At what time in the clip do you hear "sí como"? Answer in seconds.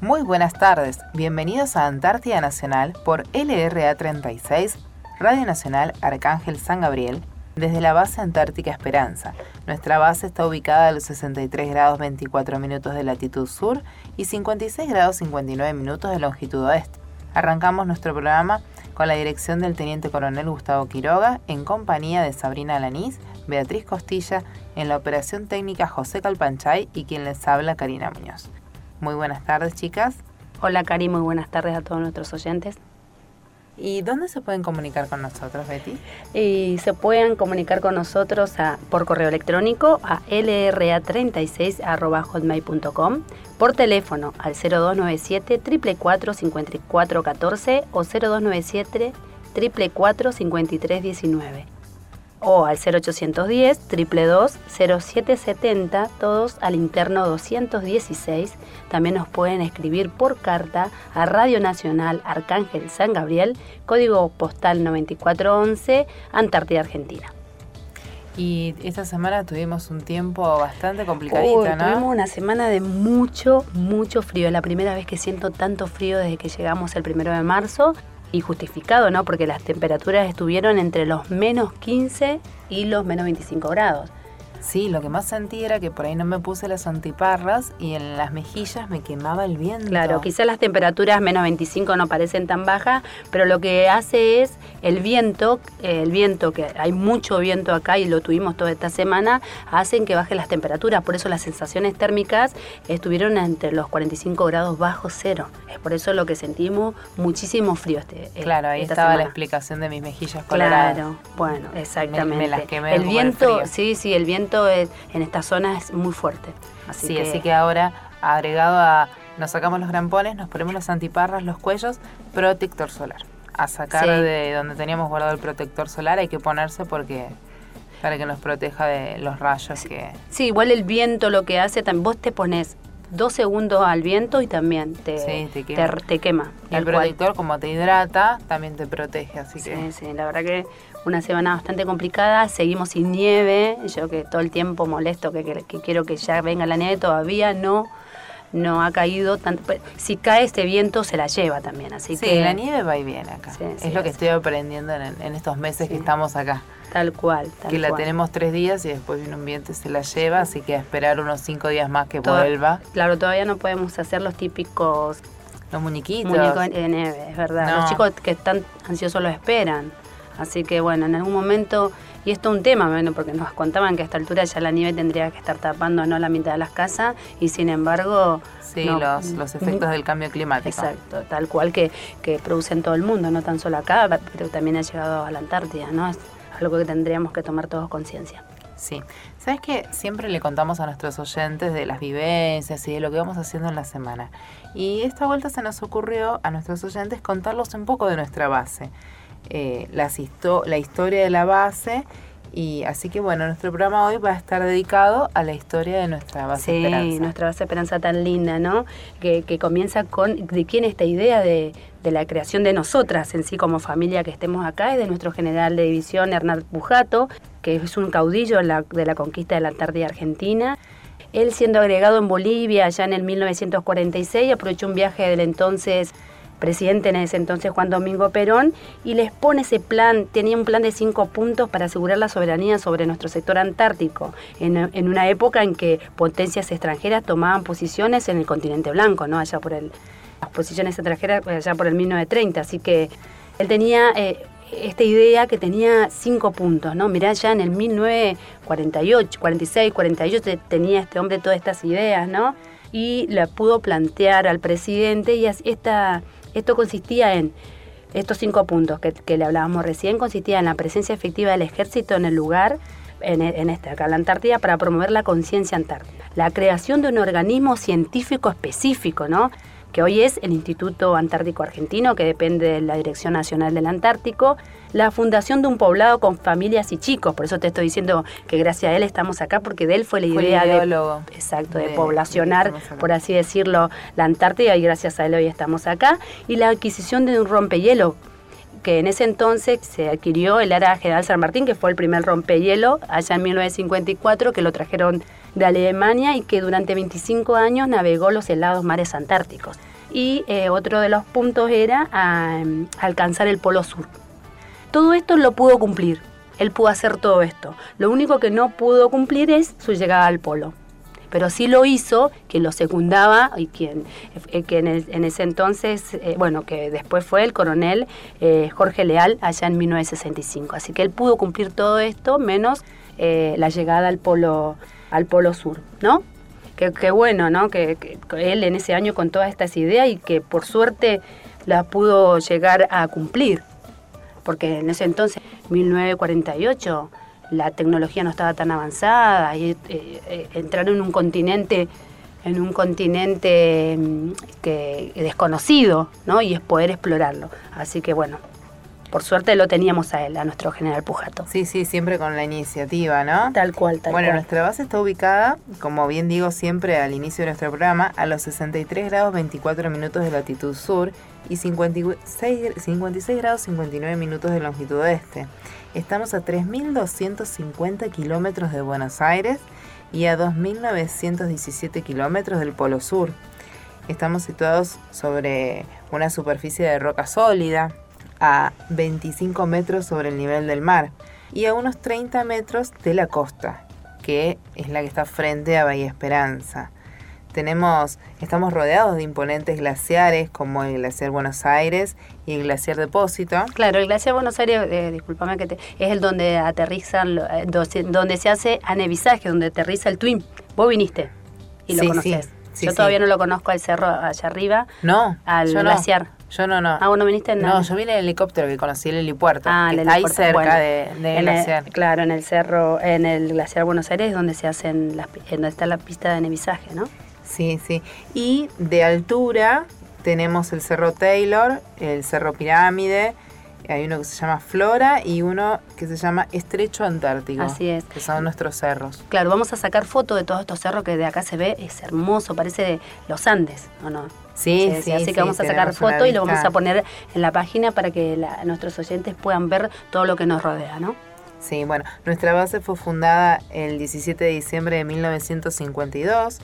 213.44-213.80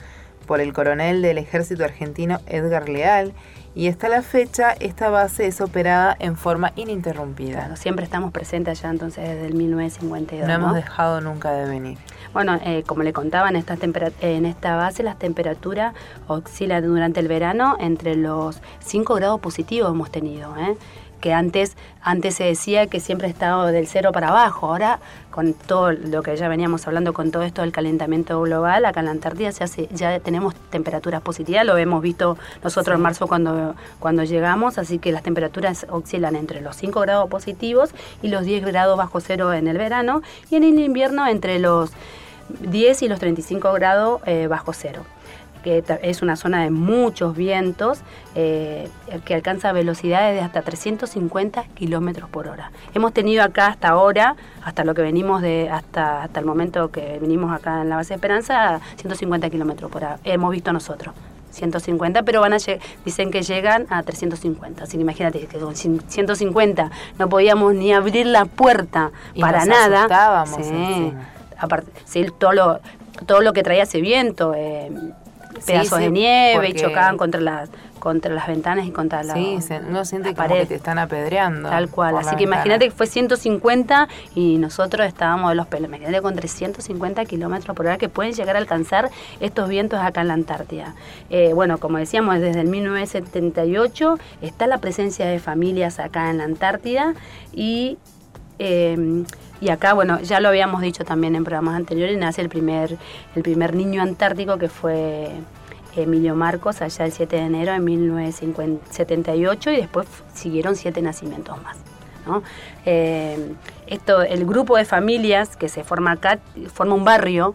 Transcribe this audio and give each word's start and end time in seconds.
por 0.44 0.60
el 0.60 0.72
coronel 0.72 1.22
del 1.22 1.38
ejército 1.38 1.84
argentino 1.84 2.40
Edgar 2.46 2.88
Leal 2.88 3.32
y 3.74 3.88
hasta 3.88 4.08
la 4.08 4.22
fecha 4.22 4.72
esta 4.72 5.10
base 5.10 5.46
es 5.46 5.60
operada 5.60 6.16
en 6.20 6.36
forma 6.36 6.72
ininterrumpida. 6.76 7.74
siempre 7.76 8.04
estamos 8.04 8.30
presentes 8.30 8.78
allá 8.78 8.90
entonces 8.90 9.28
desde 9.28 9.46
el 9.46 9.54
1952. 9.54 10.46
No, 10.46 10.54
hemos 10.54 10.74
dejado 10.74 11.20
nunca 11.20 11.50
de 11.52 11.68
venir. 11.68 11.98
Bueno, 12.32 12.58
eh, 12.64 12.84
como 12.86 13.02
le 13.02 13.12
contaba, 13.12 13.48
en 13.48 13.56
esta, 13.56 13.76
en 14.20 14.46
esta 14.46 14.76
base 14.76 15.02
las 15.02 15.18
temperaturas 15.18 15.94
oscilan 16.28 16.84
durante 16.84 17.20
el 17.20 17.28
verano 17.28 17.76
entre 17.80 18.14
los 18.14 18.60
5 18.80 19.14
grados 19.14 19.40
positivos 19.40 19.90
hemos 19.90 20.10
tenido. 20.10 20.56
¿eh? 20.56 20.76
Que 21.24 21.32
antes, 21.32 21.74
antes 22.02 22.34
se 22.34 22.44
decía 22.44 22.86
que 22.86 23.00
siempre 23.00 23.28
estaba 23.28 23.72
del 23.72 23.86
cero 23.86 24.12
para 24.12 24.28
abajo. 24.28 24.66
Ahora, 24.66 25.00
con 25.30 25.54
todo 25.54 25.90
lo 25.90 26.22
que 26.22 26.36
ya 26.36 26.48
veníamos 26.48 26.86
hablando, 26.86 27.14
con 27.14 27.30
todo 27.30 27.44
esto 27.44 27.62
del 27.62 27.72
calentamiento 27.72 28.42
global, 28.42 28.84
acá 28.84 29.00
en 29.00 29.06
la 29.06 29.12
Antártida 29.12 29.50
se 29.50 29.64
hace, 29.64 29.88
ya 29.90 30.20
tenemos 30.20 30.54
temperaturas 30.68 31.22
positivas, 31.22 31.64
lo 31.64 31.78
hemos 31.78 32.02
visto 32.02 32.36
nosotros 32.62 32.96
en 32.96 33.00
marzo 33.00 33.26
cuando, 33.26 33.74
cuando 34.00 34.22
llegamos, 34.22 34.76
así 34.76 34.98
que 34.98 35.12
las 35.12 35.22
temperaturas 35.22 35.86
oscilan 35.88 36.36
entre 36.36 36.60
los 36.60 36.76
5 36.76 37.00
grados 37.00 37.30
positivos 37.30 37.94
y 38.20 38.28
los 38.28 38.44
10 38.44 38.66
grados 38.66 38.98
bajo 38.98 39.18
cero 39.20 39.54
en 39.54 39.66
el 39.66 39.78
verano, 39.78 40.20
y 40.50 40.56
en 40.56 40.64
el 40.64 40.78
invierno 40.78 41.26
entre 41.26 41.58
los 41.58 41.90
10 42.60 43.00
y 43.00 43.08
los 43.08 43.18
35 43.18 43.72
grados 43.72 44.20
eh, 44.26 44.46
bajo 44.46 44.74
cero 44.74 45.06
que 45.64 45.82
es 46.02 46.20
una 46.20 46.36
zona 46.36 46.62
de 46.62 46.70
muchos 46.70 47.34
vientos, 47.34 48.02
eh, 48.34 48.88
que 49.24 49.34
alcanza 49.34 49.72
velocidades 49.72 50.34
de 50.34 50.40
hasta 50.42 50.60
350 50.60 51.64
kilómetros 51.74 52.28
por 52.28 52.48
hora. 52.48 52.70
Hemos 52.92 53.14
tenido 53.14 53.42
acá 53.42 53.68
hasta 53.68 53.88
ahora, 53.88 54.36
hasta 54.62 54.84
lo 54.84 54.94
que 54.94 55.00
venimos 55.00 55.40
de, 55.40 55.70
hasta, 55.70 56.22
hasta 56.22 56.38
el 56.38 56.46
momento 56.46 56.90
que 56.90 57.18
venimos 57.18 57.50
acá 57.50 57.80
en 57.80 57.88
la 57.88 57.96
base 57.96 58.10
de 58.10 58.16
Esperanza, 58.16 58.80
150 58.96 59.48
kilómetros 59.48 59.90
por 59.90 60.04
hora. 60.04 60.18
Hemos 60.22 60.52
visto 60.52 60.72
nosotros. 60.72 61.14
150, 61.50 62.24
pero 62.24 62.40
van 62.40 62.52
a 62.52 62.56
dicen 63.04 63.30
que 63.30 63.42
llegan 63.42 63.86
a 63.88 64.02
350. 64.02 64.84
Así 64.84 64.96
que 64.96 65.02
imagínate 65.02 65.46
que 65.46 65.58
con 65.58 65.76
150 65.76 66.90
no 67.18 67.28
podíamos 67.28 67.74
ni 67.74 67.92
abrir 67.92 68.26
la 68.26 68.44
puerta 68.44 69.12
para 69.40 69.64
nada. 69.64 70.44
Sí, 70.46 71.12
aparte, 71.56 71.92
sí, 72.04 72.26
todo 72.36 72.52
lo, 72.52 72.80
todo 73.26 73.40
lo 73.40 73.52
que 73.52 73.62
traía 73.62 73.84
ese 73.84 74.00
viento, 74.00 74.52
eh, 74.56 74.90
pedazos 75.66 75.98
de 75.98 76.10
nieve 76.10 76.70
y 76.70 76.74
chocaban 76.74 77.16
contra 77.16 77.40
las 77.40 77.70
contra 78.04 78.34
las 78.34 78.46
ventanas 78.46 78.86
y 78.86 78.90
contra 78.90 79.22
la 79.22 79.32
Sí, 79.32 79.58
uno 79.88 80.04
siente 80.04 80.34
como 80.34 80.54
que 80.54 80.66
te 80.66 80.74
están 80.74 80.98
apedreando. 80.98 81.70
Tal 81.70 81.88
cual. 81.88 82.18
Así 82.18 82.36
que 82.36 82.42
imagínate 82.42 82.84
que 82.84 82.90
fue 82.90 83.06
150 83.06 84.08
y 84.34 84.58
nosotros 84.58 85.06
estábamos 85.06 85.48
de 85.48 85.54
los 85.54 85.66
pelos. 85.68 85.88
Imagínate 85.88 86.20
con 86.20 86.34
350 86.34 87.24
kilómetros 87.24 87.74
por 87.74 87.86
hora 87.86 87.96
que 87.96 88.10
pueden 88.10 88.34
llegar 88.34 88.56
a 88.56 88.58
alcanzar 88.58 89.10
estos 89.40 89.70
vientos 89.70 90.00
acá 90.00 90.20
en 90.20 90.28
la 90.28 90.34
Antártida. 90.34 90.94
Eh, 91.30 91.54
bueno, 91.54 91.78
como 91.78 91.96
decíamos, 91.96 92.40
desde 92.40 92.60
el 92.60 92.68
1978 92.68 94.18
está 94.42 94.66
la 94.66 94.78
presencia 94.78 95.24
de 95.24 95.38
familias 95.38 95.98
acá 95.98 96.28
en 96.28 96.36
la 96.36 96.44
Antártida 96.44 97.14
y 97.54 97.96
eh, 98.58 99.24
y 99.64 99.70
acá, 99.70 99.94
bueno, 99.94 100.20
ya 100.20 100.40
lo 100.40 100.48
habíamos 100.48 100.82
dicho 100.82 101.06
también 101.06 101.34
en 101.34 101.42
programas 101.42 101.76
anteriores, 101.76 102.18
nace 102.18 102.42
el 102.42 102.50
primer, 102.50 102.98
el 103.34 103.42
primer 103.42 103.74
niño 103.74 104.02
antártico 104.02 104.58
que 104.58 104.68
fue 104.68 105.30
Emilio 105.96 106.34
Marcos, 106.34 106.82
allá 106.82 107.06
el 107.06 107.12
7 107.12 107.34
de 107.34 107.42
enero 107.42 107.72
de 107.72 107.80
1978, 107.80 109.70
y 109.70 109.76
después 109.76 110.06
siguieron 110.34 110.76
siete 110.76 111.00
nacimientos 111.00 111.56
más. 111.62 111.78
Eh, 112.84 113.54
esto, 113.86 114.20
el 114.20 114.44
grupo 114.44 114.76
de 114.76 114.84
familias 114.84 115.56
que 115.56 115.70
se 115.70 115.82
forma 115.82 116.12
acá 116.12 116.40
forma 116.72 116.94
un 116.94 117.04
barrio 117.04 117.54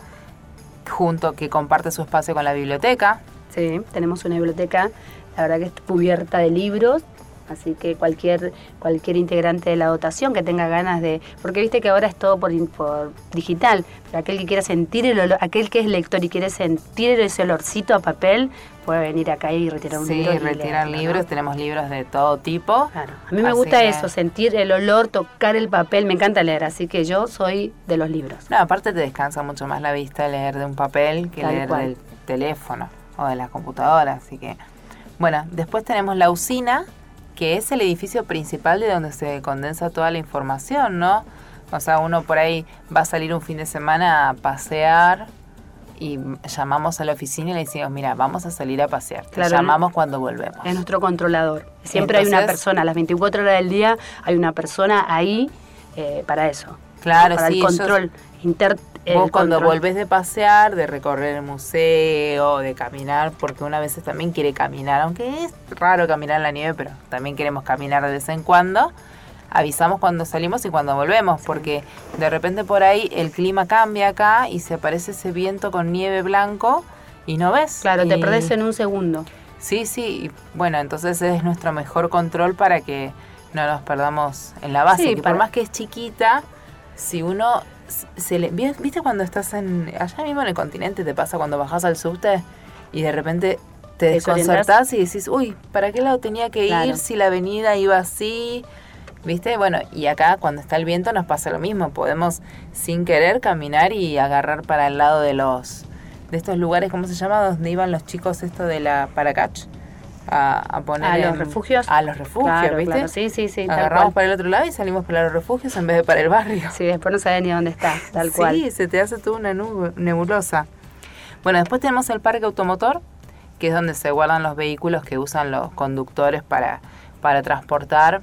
junto 0.88 1.32
que 1.32 1.50
comparte 1.50 1.90
su 1.90 2.00
espacio 2.00 2.32
con 2.32 2.44
la 2.44 2.54
biblioteca. 2.54 3.20
Sí, 3.54 3.82
tenemos 3.92 4.24
una 4.24 4.36
biblioteca 4.36 4.90
la 5.36 5.42
verdad 5.42 5.58
que 5.58 5.64
es 5.66 5.72
cubierta 5.86 6.38
de 6.38 6.50
libros, 6.50 7.02
así 7.50 7.74
que 7.74 7.96
cualquier 7.96 8.52
cualquier 8.78 9.16
integrante 9.16 9.70
de 9.70 9.76
la 9.76 9.86
dotación 9.86 10.32
que 10.32 10.42
tenga 10.42 10.68
ganas 10.68 11.02
de 11.02 11.20
porque 11.42 11.60
viste 11.60 11.80
que 11.80 11.88
ahora 11.88 12.06
es 12.06 12.14
todo 12.14 12.38
por, 12.38 12.52
por 12.70 13.12
digital 13.32 13.84
pero 14.06 14.18
aquel 14.18 14.38
que 14.38 14.46
quiera 14.46 14.62
sentir 14.62 15.06
el 15.06 15.18
olor 15.18 15.38
aquel 15.40 15.70
que 15.70 15.80
es 15.80 15.86
lector 15.86 16.24
y 16.24 16.28
quiere 16.28 16.50
sentir 16.50 17.18
ese 17.20 17.42
olorcito 17.42 17.94
a 17.94 18.00
papel 18.00 18.50
puede 18.84 19.00
venir 19.00 19.30
acá 19.30 19.52
y 19.52 19.68
retirar 19.68 20.00
un 20.00 20.08
libro 20.08 20.32
sí 20.32 20.38
retirar 20.38 20.88
libros 20.88 21.26
tenemos 21.26 21.56
libros 21.56 21.90
de 21.90 22.04
todo 22.04 22.38
tipo. 22.38 22.88
Claro. 22.92 23.12
a 23.28 23.34
mí 23.34 23.42
me 23.42 23.52
gusta 23.52 23.84
eso 23.84 24.08
sentir 24.08 24.54
el 24.54 24.72
olor 24.72 25.08
tocar 25.08 25.56
el 25.56 25.68
papel 25.68 26.06
me 26.06 26.14
encanta 26.14 26.42
leer 26.42 26.64
así 26.64 26.86
que 26.86 27.04
yo 27.04 27.26
soy 27.26 27.72
de 27.86 27.96
los 27.96 28.10
libros. 28.10 28.50
No 28.50 28.58
aparte 28.58 28.92
te 28.92 29.00
descansa 29.00 29.42
mucho 29.42 29.66
más 29.66 29.82
la 29.82 29.92
vista 29.92 30.28
leer 30.28 30.56
de 30.56 30.64
un 30.64 30.74
papel 30.74 31.30
que 31.30 31.42
leer 31.42 31.68
del 31.68 31.96
teléfono 32.26 32.88
o 33.16 33.26
de 33.26 33.34
la 33.34 33.48
computadora 33.48 34.14
así 34.14 34.38
que 34.38 34.56
bueno, 35.20 35.44
después 35.50 35.84
tenemos 35.84 36.16
la 36.16 36.30
usina, 36.30 36.84
que 37.36 37.58
es 37.58 37.70
el 37.72 37.82
edificio 37.82 38.24
principal 38.24 38.80
de 38.80 38.90
donde 38.90 39.12
se 39.12 39.42
condensa 39.42 39.90
toda 39.90 40.10
la 40.10 40.16
información, 40.16 40.98
¿no? 40.98 41.24
O 41.70 41.78
sea, 41.78 41.98
uno 41.98 42.22
por 42.22 42.38
ahí 42.38 42.64
va 42.94 43.02
a 43.02 43.04
salir 43.04 43.32
un 43.34 43.42
fin 43.42 43.58
de 43.58 43.66
semana 43.66 44.30
a 44.30 44.34
pasear 44.34 45.26
y 45.98 46.18
llamamos 46.48 47.02
a 47.02 47.04
la 47.04 47.12
oficina 47.12 47.50
y 47.50 47.52
le 47.52 47.60
decimos, 47.60 47.90
mira, 47.90 48.14
vamos 48.14 48.46
a 48.46 48.50
salir 48.50 48.80
a 48.80 48.88
pasear. 48.88 49.26
Te 49.26 49.46
llamamos 49.46 49.92
cuando 49.92 50.18
volvemos. 50.18 50.56
Es 50.64 50.72
nuestro 50.72 51.00
controlador. 51.00 51.70
Siempre 51.84 52.16
hay 52.16 52.26
una 52.26 52.46
persona, 52.46 52.80
a 52.80 52.84
las 52.84 52.94
24 52.94 53.42
horas 53.42 53.58
del 53.58 53.68
día 53.68 53.98
hay 54.24 54.36
una 54.36 54.52
persona 54.52 55.04
ahí 55.06 55.50
eh, 55.96 56.24
para 56.26 56.48
eso. 56.48 56.78
Claro, 57.02 57.36
para 57.36 57.48
sí, 57.48 57.58
el 57.58 57.64
control 57.64 58.10
inter 58.42 58.78
Vos 59.06 59.30
cuando 59.30 59.60
volvés 59.60 59.94
de 59.94 60.06
pasear, 60.06 60.76
de 60.76 60.86
recorrer 60.86 61.36
el 61.36 61.42
museo, 61.42 62.58
de 62.58 62.74
caminar, 62.74 63.32
porque 63.32 63.64
una 63.64 63.80
vez 63.80 63.94
también 64.02 64.32
quiere 64.32 64.52
caminar, 64.52 65.00
aunque 65.00 65.44
es 65.44 65.52
raro 65.70 66.06
caminar 66.06 66.36
en 66.36 66.42
la 66.42 66.52
nieve, 66.52 66.74
pero 66.74 66.90
también 67.08 67.34
queremos 67.34 67.64
caminar 67.64 68.04
de 68.04 68.12
vez 68.12 68.28
en 68.28 68.42
cuando, 68.42 68.92
avisamos 69.48 70.00
cuando 70.00 70.24
salimos 70.24 70.64
y 70.64 70.70
cuando 70.70 70.94
volvemos, 70.94 71.40
porque 71.42 71.82
de 72.18 72.30
repente 72.30 72.62
por 72.62 72.82
ahí 72.82 73.10
el 73.12 73.30
clima 73.30 73.66
cambia 73.66 74.08
acá 74.08 74.48
y 74.48 74.60
se 74.60 74.74
aparece 74.74 75.12
ese 75.12 75.32
viento 75.32 75.70
con 75.70 75.92
nieve 75.92 76.22
blanco 76.22 76.84
y 77.26 77.38
no 77.38 77.52
ves. 77.52 77.80
Claro, 77.80 78.04
y... 78.04 78.08
te 78.08 78.18
perdés 78.18 78.50
en 78.50 78.62
un 78.62 78.74
segundo. 78.74 79.24
Sí, 79.58 79.86
sí, 79.86 80.02
y 80.02 80.30
bueno, 80.54 80.78
entonces 80.78 81.20
es 81.20 81.42
nuestro 81.42 81.72
mejor 81.72 82.10
control 82.10 82.54
para 82.54 82.80
que 82.80 83.12
no 83.54 83.66
nos 83.66 83.80
perdamos 83.82 84.52
en 84.62 84.72
la 84.72 84.84
base, 84.84 85.14
que 85.14 85.22
por 85.22 85.36
más 85.36 85.50
que 85.50 85.60
es 85.62 85.72
chiquita, 85.72 86.42
si 86.94 87.22
uno 87.22 87.62
se 88.16 88.38
le, 88.38 88.50
¿Viste 88.50 89.00
cuando 89.02 89.22
estás 89.22 89.52
en 89.54 89.92
allá 89.98 90.24
mismo 90.24 90.42
en 90.42 90.48
el 90.48 90.54
continente 90.54 91.04
te 91.04 91.14
pasa 91.14 91.36
cuando 91.38 91.58
bajas 91.58 91.84
al 91.84 91.96
subte 91.96 92.42
y 92.92 93.02
de 93.02 93.12
repente 93.12 93.58
te 93.96 94.06
desconcertás 94.06 94.92
y 94.92 95.04
decís, 95.04 95.28
uy, 95.28 95.56
¿para 95.72 95.92
qué 95.92 96.00
lado 96.00 96.18
tenía 96.18 96.50
que 96.50 96.66
ir 96.66 96.96
si 96.96 97.16
la 97.16 97.26
avenida 97.26 97.76
iba 97.76 97.98
así? 97.98 98.64
¿Viste? 99.24 99.58
Bueno, 99.58 99.80
y 99.92 100.06
acá 100.06 100.38
cuando 100.38 100.62
está 100.62 100.76
el 100.76 100.86
viento 100.86 101.12
nos 101.12 101.26
pasa 101.26 101.50
lo 101.50 101.58
mismo, 101.58 101.90
podemos 101.90 102.40
sin 102.72 103.04
querer 103.04 103.40
caminar 103.40 103.92
y 103.92 104.16
agarrar 104.16 104.62
para 104.62 104.86
el 104.86 104.96
lado 104.96 105.20
de 105.20 105.34
los 105.34 105.84
de 106.30 106.36
estos 106.36 106.56
lugares, 106.56 106.90
¿cómo 106.90 107.06
se 107.06 107.14
llama? 107.14 107.42
Donde 107.42 107.70
iban 107.70 107.90
los 107.90 108.06
chicos 108.06 108.42
esto 108.42 108.64
de 108.64 108.80
la 108.80 109.08
Paracach 109.14 109.66
a, 110.26 110.82
poner 110.84 111.10
a 111.10 111.18
los 111.18 111.38
refugios. 111.38 111.88
A 111.88 112.02
los 112.02 112.16
refugios, 112.16 112.76
¿viste? 112.76 113.08
Sí, 113.08 113.30
sí, 113.30 113.48
sí. 113.48 113.66
Agarramos 113.68 114.14
para 114.14 114.26
el 114.26 114.32
otro 114.32 114.48
lado 114.48 114.66
y 114.66 114.72
salimos 114.72 115.04
para 115.04 115.24
los 115.24 115.32
refugios 115.32 115.76
en 115.76 115.86
vez 115.86 115.96
de 115.96 116.04
para 116.04 116.20
el 116.20 116.28
barrio. 116.28 116.70
Sí, 116.72 116.84
después 116.84 117.12
no 117.12 117.18
sabes 117.18 117.42
ni 117.42 117.50
dónde 117.50 117.70
está, 117.70 117.94
tal 118.12 118.32
cual. 118.32 118.54
Sí, 118.54 118.70
se 118.70 118.88
te 118.88 119.00
hace 119.00 119.18
toda 119.18 119.38
una 119.38 119.54
nebulosa. 119.96 120.66
Bueno, 121.42 121.58
después 121.58 121.80
tenemos 121.80 122.10
el 122.10 122.20
parque 122.20 122.44
automotor, 122.44 123.00
que 123.58 123.68
es 123.68 123.74
donde 123.74 123.94
se 123.94 124.10
guardan 124.10 124.42
los 124.42 124.56
vehículos 124.56 125.04
que 125.04 125.18
usan 125.18 125.50
los 125.50 125.72
conductores 125.72 126.42
para, 126.42 126.80
para 127.20 127.42
transportar 127.42 128.20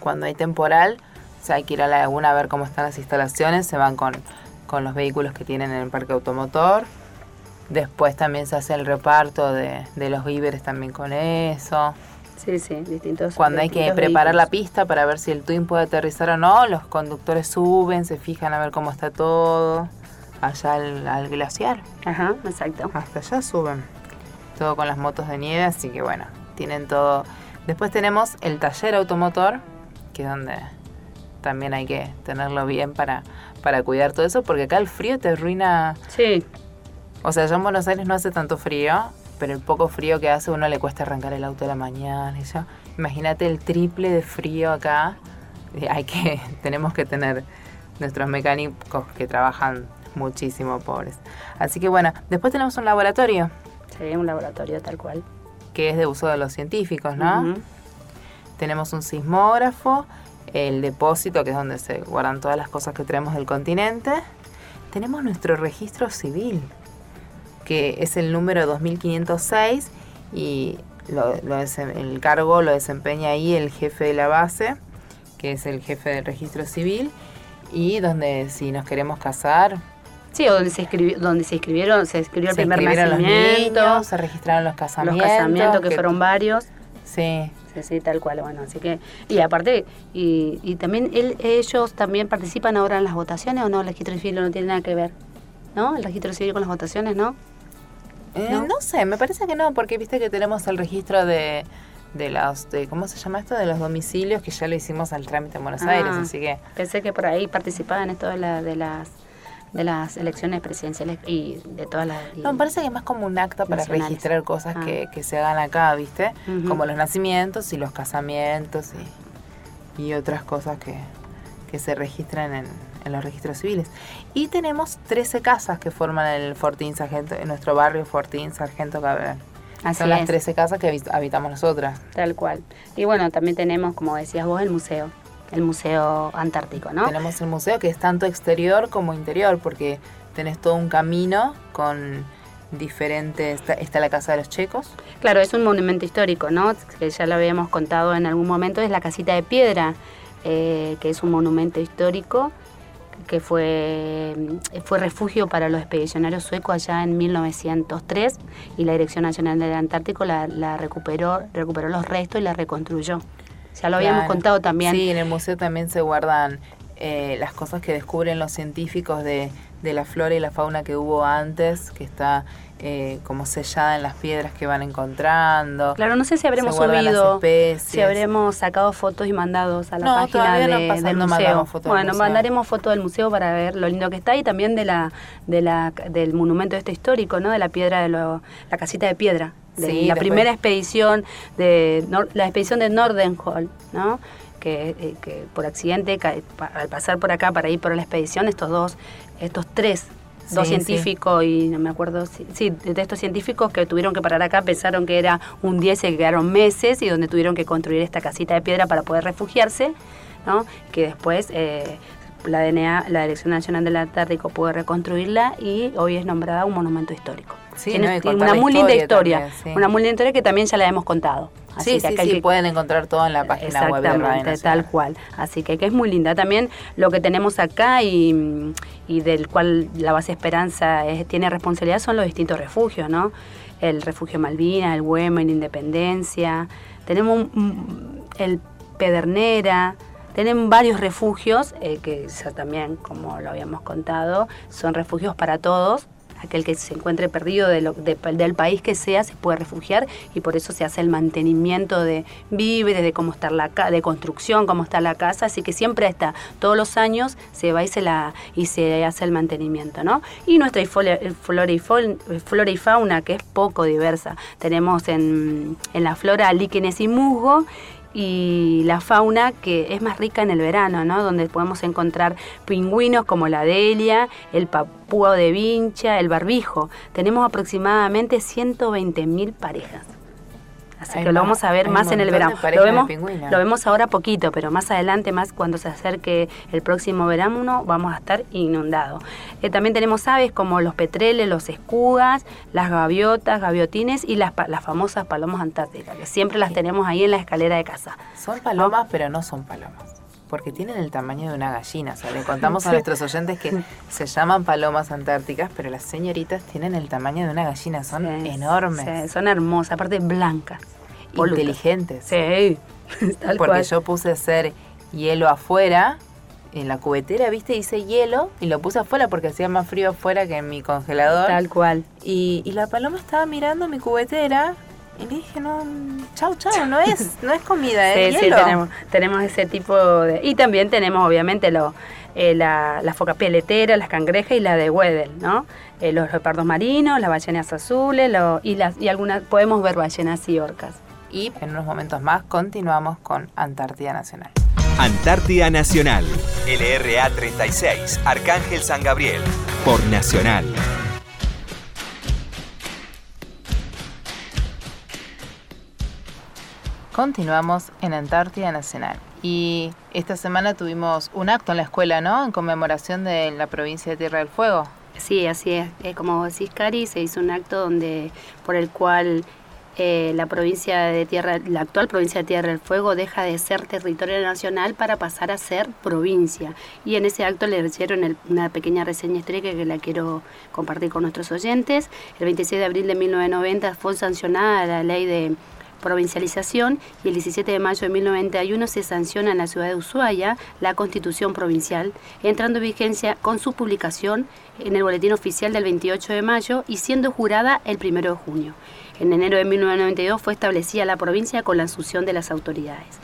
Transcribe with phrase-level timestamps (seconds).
[0.00, 0.98] cuando hay temporal.
[1.42, 3.66] O sea, hay que ir a la laguna a ver cómo están las instalaciones.
[3.66, 4.14] Se van con,
[4.66, 6.84] con los vehículos que tienen en el parque automotor.
[7.72, 11.94] Después también se hace el reparto de, los víveres también con eso.
[12.36, 13.34] Sí, sí, distintos.
[13.34, 16.66] Cuando hay que preparar la pista para ver si el twin puede aterrizar o no,
[16.66, 19.88] los conductores suben, se fijan a ver cómo está todo,
[20.42, 21.80] allá al, glaciar.
[22.04, 22.90] Ajá, exacto.
[22.92, 23.82] Hasta allá suben.
[24.58, 26.26] Todo con las motos de nieve, así que bueno,
[26.56, 27.24] tienen todo.
[27.66, 29.60] Después tenemos el taller automotor,
[30.12, 30.56] que es donde
[31.40, 33.22] también hay que tenerlo bien para,
[33.62, 35.94] para cuidar todo eso, porque acá el frío te arruina.
[36.08, 36.44] Sí.
[37.24, 40.28] O sea, ya en Buenos Aires no hace tanto frío, pero el poco frío que
[40.28, 42.66] hace uno le cuesta arrancar el auto a la mañana y ya.
[42.98, 45.16] Imagínate el triple de frío acá.
[45.88, 47.44] Hay que, tenemos que tener
[48.00, 49.86] nuestros mecánicos que trabajan
[50.16, 51.16] muchísimo, pobres.
[51.58, 53.50] Así que bueno, después tenemos un laboratorio.
[53.98, 55.22] Sí, un laboratorio tal cual.
[55.74, 57.54] Que es de uso de los científicos, ¿no?
[58.58, 60.06] Tenemos un sismógrafo,
[60.52, 64.12] el depósito, que es donde se guardan todas las cosas que traemos del continente.
[64.92, 66.62] Tenemos nuestro registro civil
[67.64, 69.90] que es el número 2506
[70.32, 74.76] y lo, el cargo lo desempeña ahí el jefe de la base,
[75.38, 77.10] que es el jefe del registro civil,
[77.72, 79.78] y donde si nos queremos casar...
[80.32, 84.02] Sí, o donde se, escribió, donde se escribieron, se escribió el primer nacimiento.
[84.02, 85.26] se registraron los casamientos.
[85.26, 86.64] Los casamientos, que, fueron varios.
[87.04, 87.50] Sí.
[87.74, 88.98] Sí, sí, tal cual, bueno, así que,
[89.28, 93.80] y aparte, y, y también él, ellos también participan ahora en las votaciones o no,
[93.80, 95.10] el registro civil no tiene nada que ver,
[95.74, 95.96] ¿no?
[95.96, 97.34] El registro civil con las votaciones, ¿no?
[98.34, 98.80] ¿No?
[98.80, 101.64] sé, me parece que no, porque viste que tenemos el registro de,
[102.14, 103.54] de los, de, ¿cómo se llama esto?
[103.54, 106.58] De los domicilios que ya lo hicimos al trámite en Buenos Aires, ah, así que...
[106.74, 109.08] Pensé que por ahí participaban esto de, la, de las
[109.72, 112.36] de las elecciones presidenciales y de todas las...
[112.36, 115.10] no, me parece que es más como un acta para registrar cosas que, ah.
[115.10, 116.32] que, se hagan acá, ¿viste?
[116.68, 118.90] Como los nacimientos y los casamientos
[119.96, 120.94] y, y otras cosas que,
[121.70, 122.66] que se registran en,
[123.04, 123.88] en los registros civiles.
[124.34, 129.36] Y tenemos 13 casas que forman el Fortín Sargento, en nuestro barrio Fortín Sargento Cabrera.
[129.96, 132.00] Son las 13 casas que habitamos nosotras.
[132.14, 132.62] Tal cual.
[132.96, 135.10] Y bueno, también tenemos, como decías vos, el museo,
[135.50, 137.06] el Museo Antártico, ¿no?
[137.06, 139.98] Tenemos el museo que es tanto exterior como interior, porque
[140.34, 142.24] tenés todo un camino con
[142.70, 143.60] diferentes...
[143.60, 144.90] Está, está, la Casa de los Checos.
[145.20, 146.74] Claro, es un monumento histórico, ¿no?
[146.98, 149.94] Que ya lo habíamos contado en algún momento, es la Casita de Piedra,
[150.44, 152.52] eh, que es un monumento histórico
[153.26, 154.34] que fue,
[154.84, 158.38] fue refugio para los expedicionarios suecos allá en 1903
[158.76, 163.20] y la Dirección Nacional del Antártico la, la recuperó, recuperó los restos y la reconstruyó.
[163.80, 164.92] Ya lo habíamos contado también.
[164.92, 166.60] Sí, en el museo también se guardan
[166.96, 169.50] eh, las cosas que descubren los científicos de,
[169.82, 172.44] de la flora y la fauna que hubo antes, que está
[172.84, 175.94] eh, como sellada en las piedras que van encontrando.
[175.94, 177.40] Claro, no sé si habremos subido,
[177.78, 181.64] si habremos sacado fotos y mandados a la página del museo.
[181.84, 185.12] bueno, mandaremos fotos del museo para ver lo lindo que está y también de la,
[185.46, 187.50] de la del monumento este histórico, ¿no?
[187.50, 188.40] De la piedra de la
[188.76, 189.52] casita de piedra.
[189.76, 191.24] De la primera expedición
[191.56, 194.18] de la expedición de Nordenhall, ¿no?
[194.58, 198.70] Que, eh, que por accidente al pasar por acá para ir por la expedición estos
[198.70, 198.96] dos
[199.42, 200.06] estos tres
[200.50, 204.62] dos científicos y no me acuerdo, sí, de estos científicos que tuvieron que parar acá,
[204.62, 208.20] pensaron que era un día y se quedaron meses y donde tuvieron que construir esta
[208.20, 209.92] casita de piedra para poder refugiarse,
[210.46, 210.66] ¿no?
[210.90, 211.98] que después eh,
[212.44, 217.12] la DNA, la Dirección Nacional del Antártico pudo reconstruirla y hoy es nombrada un monumento
[217.12, 217.61] histórico.
[217.82, 221.50] Tiene una muy linda historia, una muy linda historia que también ya la hemos contado.
[221.76, 225.16] Así sí, sí, sí, pueden encontrar todo en la página web de Radio tal cual.
[225.36, 226.34] Así que, que es muy linda.
[226.34, 228.34] También lo que tenemos acá y,
[229.08, 233.32] del cual la base Esperanza tiene responsabilidad son los distintos refugios, ¿no?
[233.80, 236.68] El refugio Malvina, el Güemes, Independencia.
[237.06, 237.46] Tenemos
[238.38, 238.60] el
[238.98, 239.96] Pedernera,
[240.34, 246.06] tenemos varios refugios, eh, que también, como lo habíamos contado, son refugios para todos,
[246.42, 250.72] aquel que se encuentre perdido del país que sea se puede refugiar y por eso
[250.72, 255.14] se hace el mantenimiento de víveres, de cómo está la de construcción, cómo está la
[255.14, 259.04] casa, así que siempre está, todos los años se va y se la y se
[259.04, 260.22] hace el mantenimiento, ¿no?
[260.46, 264.36] Y nuestra flora y, flora y fauna que es poco diversa.
[264.58, 267.64] Tenemos en, en la flora líquenes y musgo
[268.14, 271.22] y la fauna que es más rica en el verano, ¿no?
[271.22, 276.90] donde podemos encontrar pingüinos como la delia, el papúo de vincha, el barbijo.
[277.12, 280.11] Tenemos aproximadamente 120.000 parejas.
[281.02, 282.56] Así que lo vamos a ver más en el verano.
[282.74, 283.10] Lo vemos,
[283.50, 288.14] lo vemos ahora poquito, pero más adelante, más cuando se acerque el próximo verano, vamos
[288.14, 289.22] a estar inundados.
[289.62, 294.84] Eh, también tenemos aves como los petreles, los escudas, las gaviotas, gaviotines y las, las
[294.84, 298.16] famosas palomas antárticas, que siempre las tenemos ahí en la escalera de casa.
[298.36, 300.11] Son palomas, pero no son palomas
[300.52, 302.12] porque tienen el tamaño de una gallina.
[302.12, 303.72] O sea, le contamos a nuestros oyentes que
[304.10, 309.32] se llaman palomas antárticas, pero las señoritas tienen el tamaño de una gallina, son enormes.
[309.32, 310.82] son hermosas, aparte blancas.
[311.32, 312.26] Inteligentes.
[312.26, 312.76] Sí,
[313.40, 314.74] tal Porque yo puse a hacer
[315.12, 316.18] hielo afuera,
[316.74, 317.74] en la cubetera, ¿viste?
[317.74, 321.46] Hice hielo y lo puse afuera porque hacía más frío afuera que en mi congelador.
[321.46, 322.04] Tal cual.
[322.22, 324.74] Y, y la paloma estaba mirando mi cubetera
[325.18, 325.84] y le dije, no,
[326.34, 330.40] chau, chau, no es, no es comida, es sí, Sí, tenemos, tenemos ese tipo de...
[330.42, 331.94] Y también tenemos, obviamente, lo,
[332.34, 335.66] eh, la, la, foca peletera, las cangrejas y la de Weddell, ¿no?
[336.00, 340.58] Eh, los leopardos marinos, las ballenas azules y, las, y algunas, podemos ver ballenas y
[340.58, 340.94] orcas.
[341.30, 344.50] Y en unos momentos más continuamos con Antártida Nacional.
[344.98, 346.24] Antártida Nacional,
[346.66, 349.40] LRA 36, Arcángel San Gabriel,
[349.84, 350.64] por Nacional.
[357.12, 359.18] Continuamos en Antártida Nacional.
[359.42, 362.42] Y esta semana tuvimos un acto en la escuela, ¿no?
[362.42, 364.84] En conmemoración de la provincia de Tierra del Fuego.
[365.18, 365.90] Sí, así es.
[366.04, 368.30] Eh, como decís, Cari, se hizo un acto donde
[368.64, 369.44] por el cual
[369.98, 373.86] eh, la provincia de Tierra, la actual provincia de Tierra del Fuego deja de ser
[373.86, 376.74] territorio nacional para pasar a ser provincia.
[377.04, 380.40] Y en ese acto le hicieron una pequeña reseña histórica que la quiero
[380.72, 382.08] compartir con nuestros oyentes.
[382.40, 385.54] El 26 de abril de 1990 fue sancionada la ley de
[386.02, 390.58] provincialización y el 17 de mayo de 1991 se sanciona en la ciudad de Ushuaia
[390.82, 392.12] la constitución provincial,
[392.42, 394.46] entrando en vigencia con su publicación
[394.78, 398.74] en el boletín oficial del 28 de mayo y siendo jurada el 1 de junio.
[399.18, 403.18] En enero de 1992 fue establecida la provincia con la asunción de las autoridades.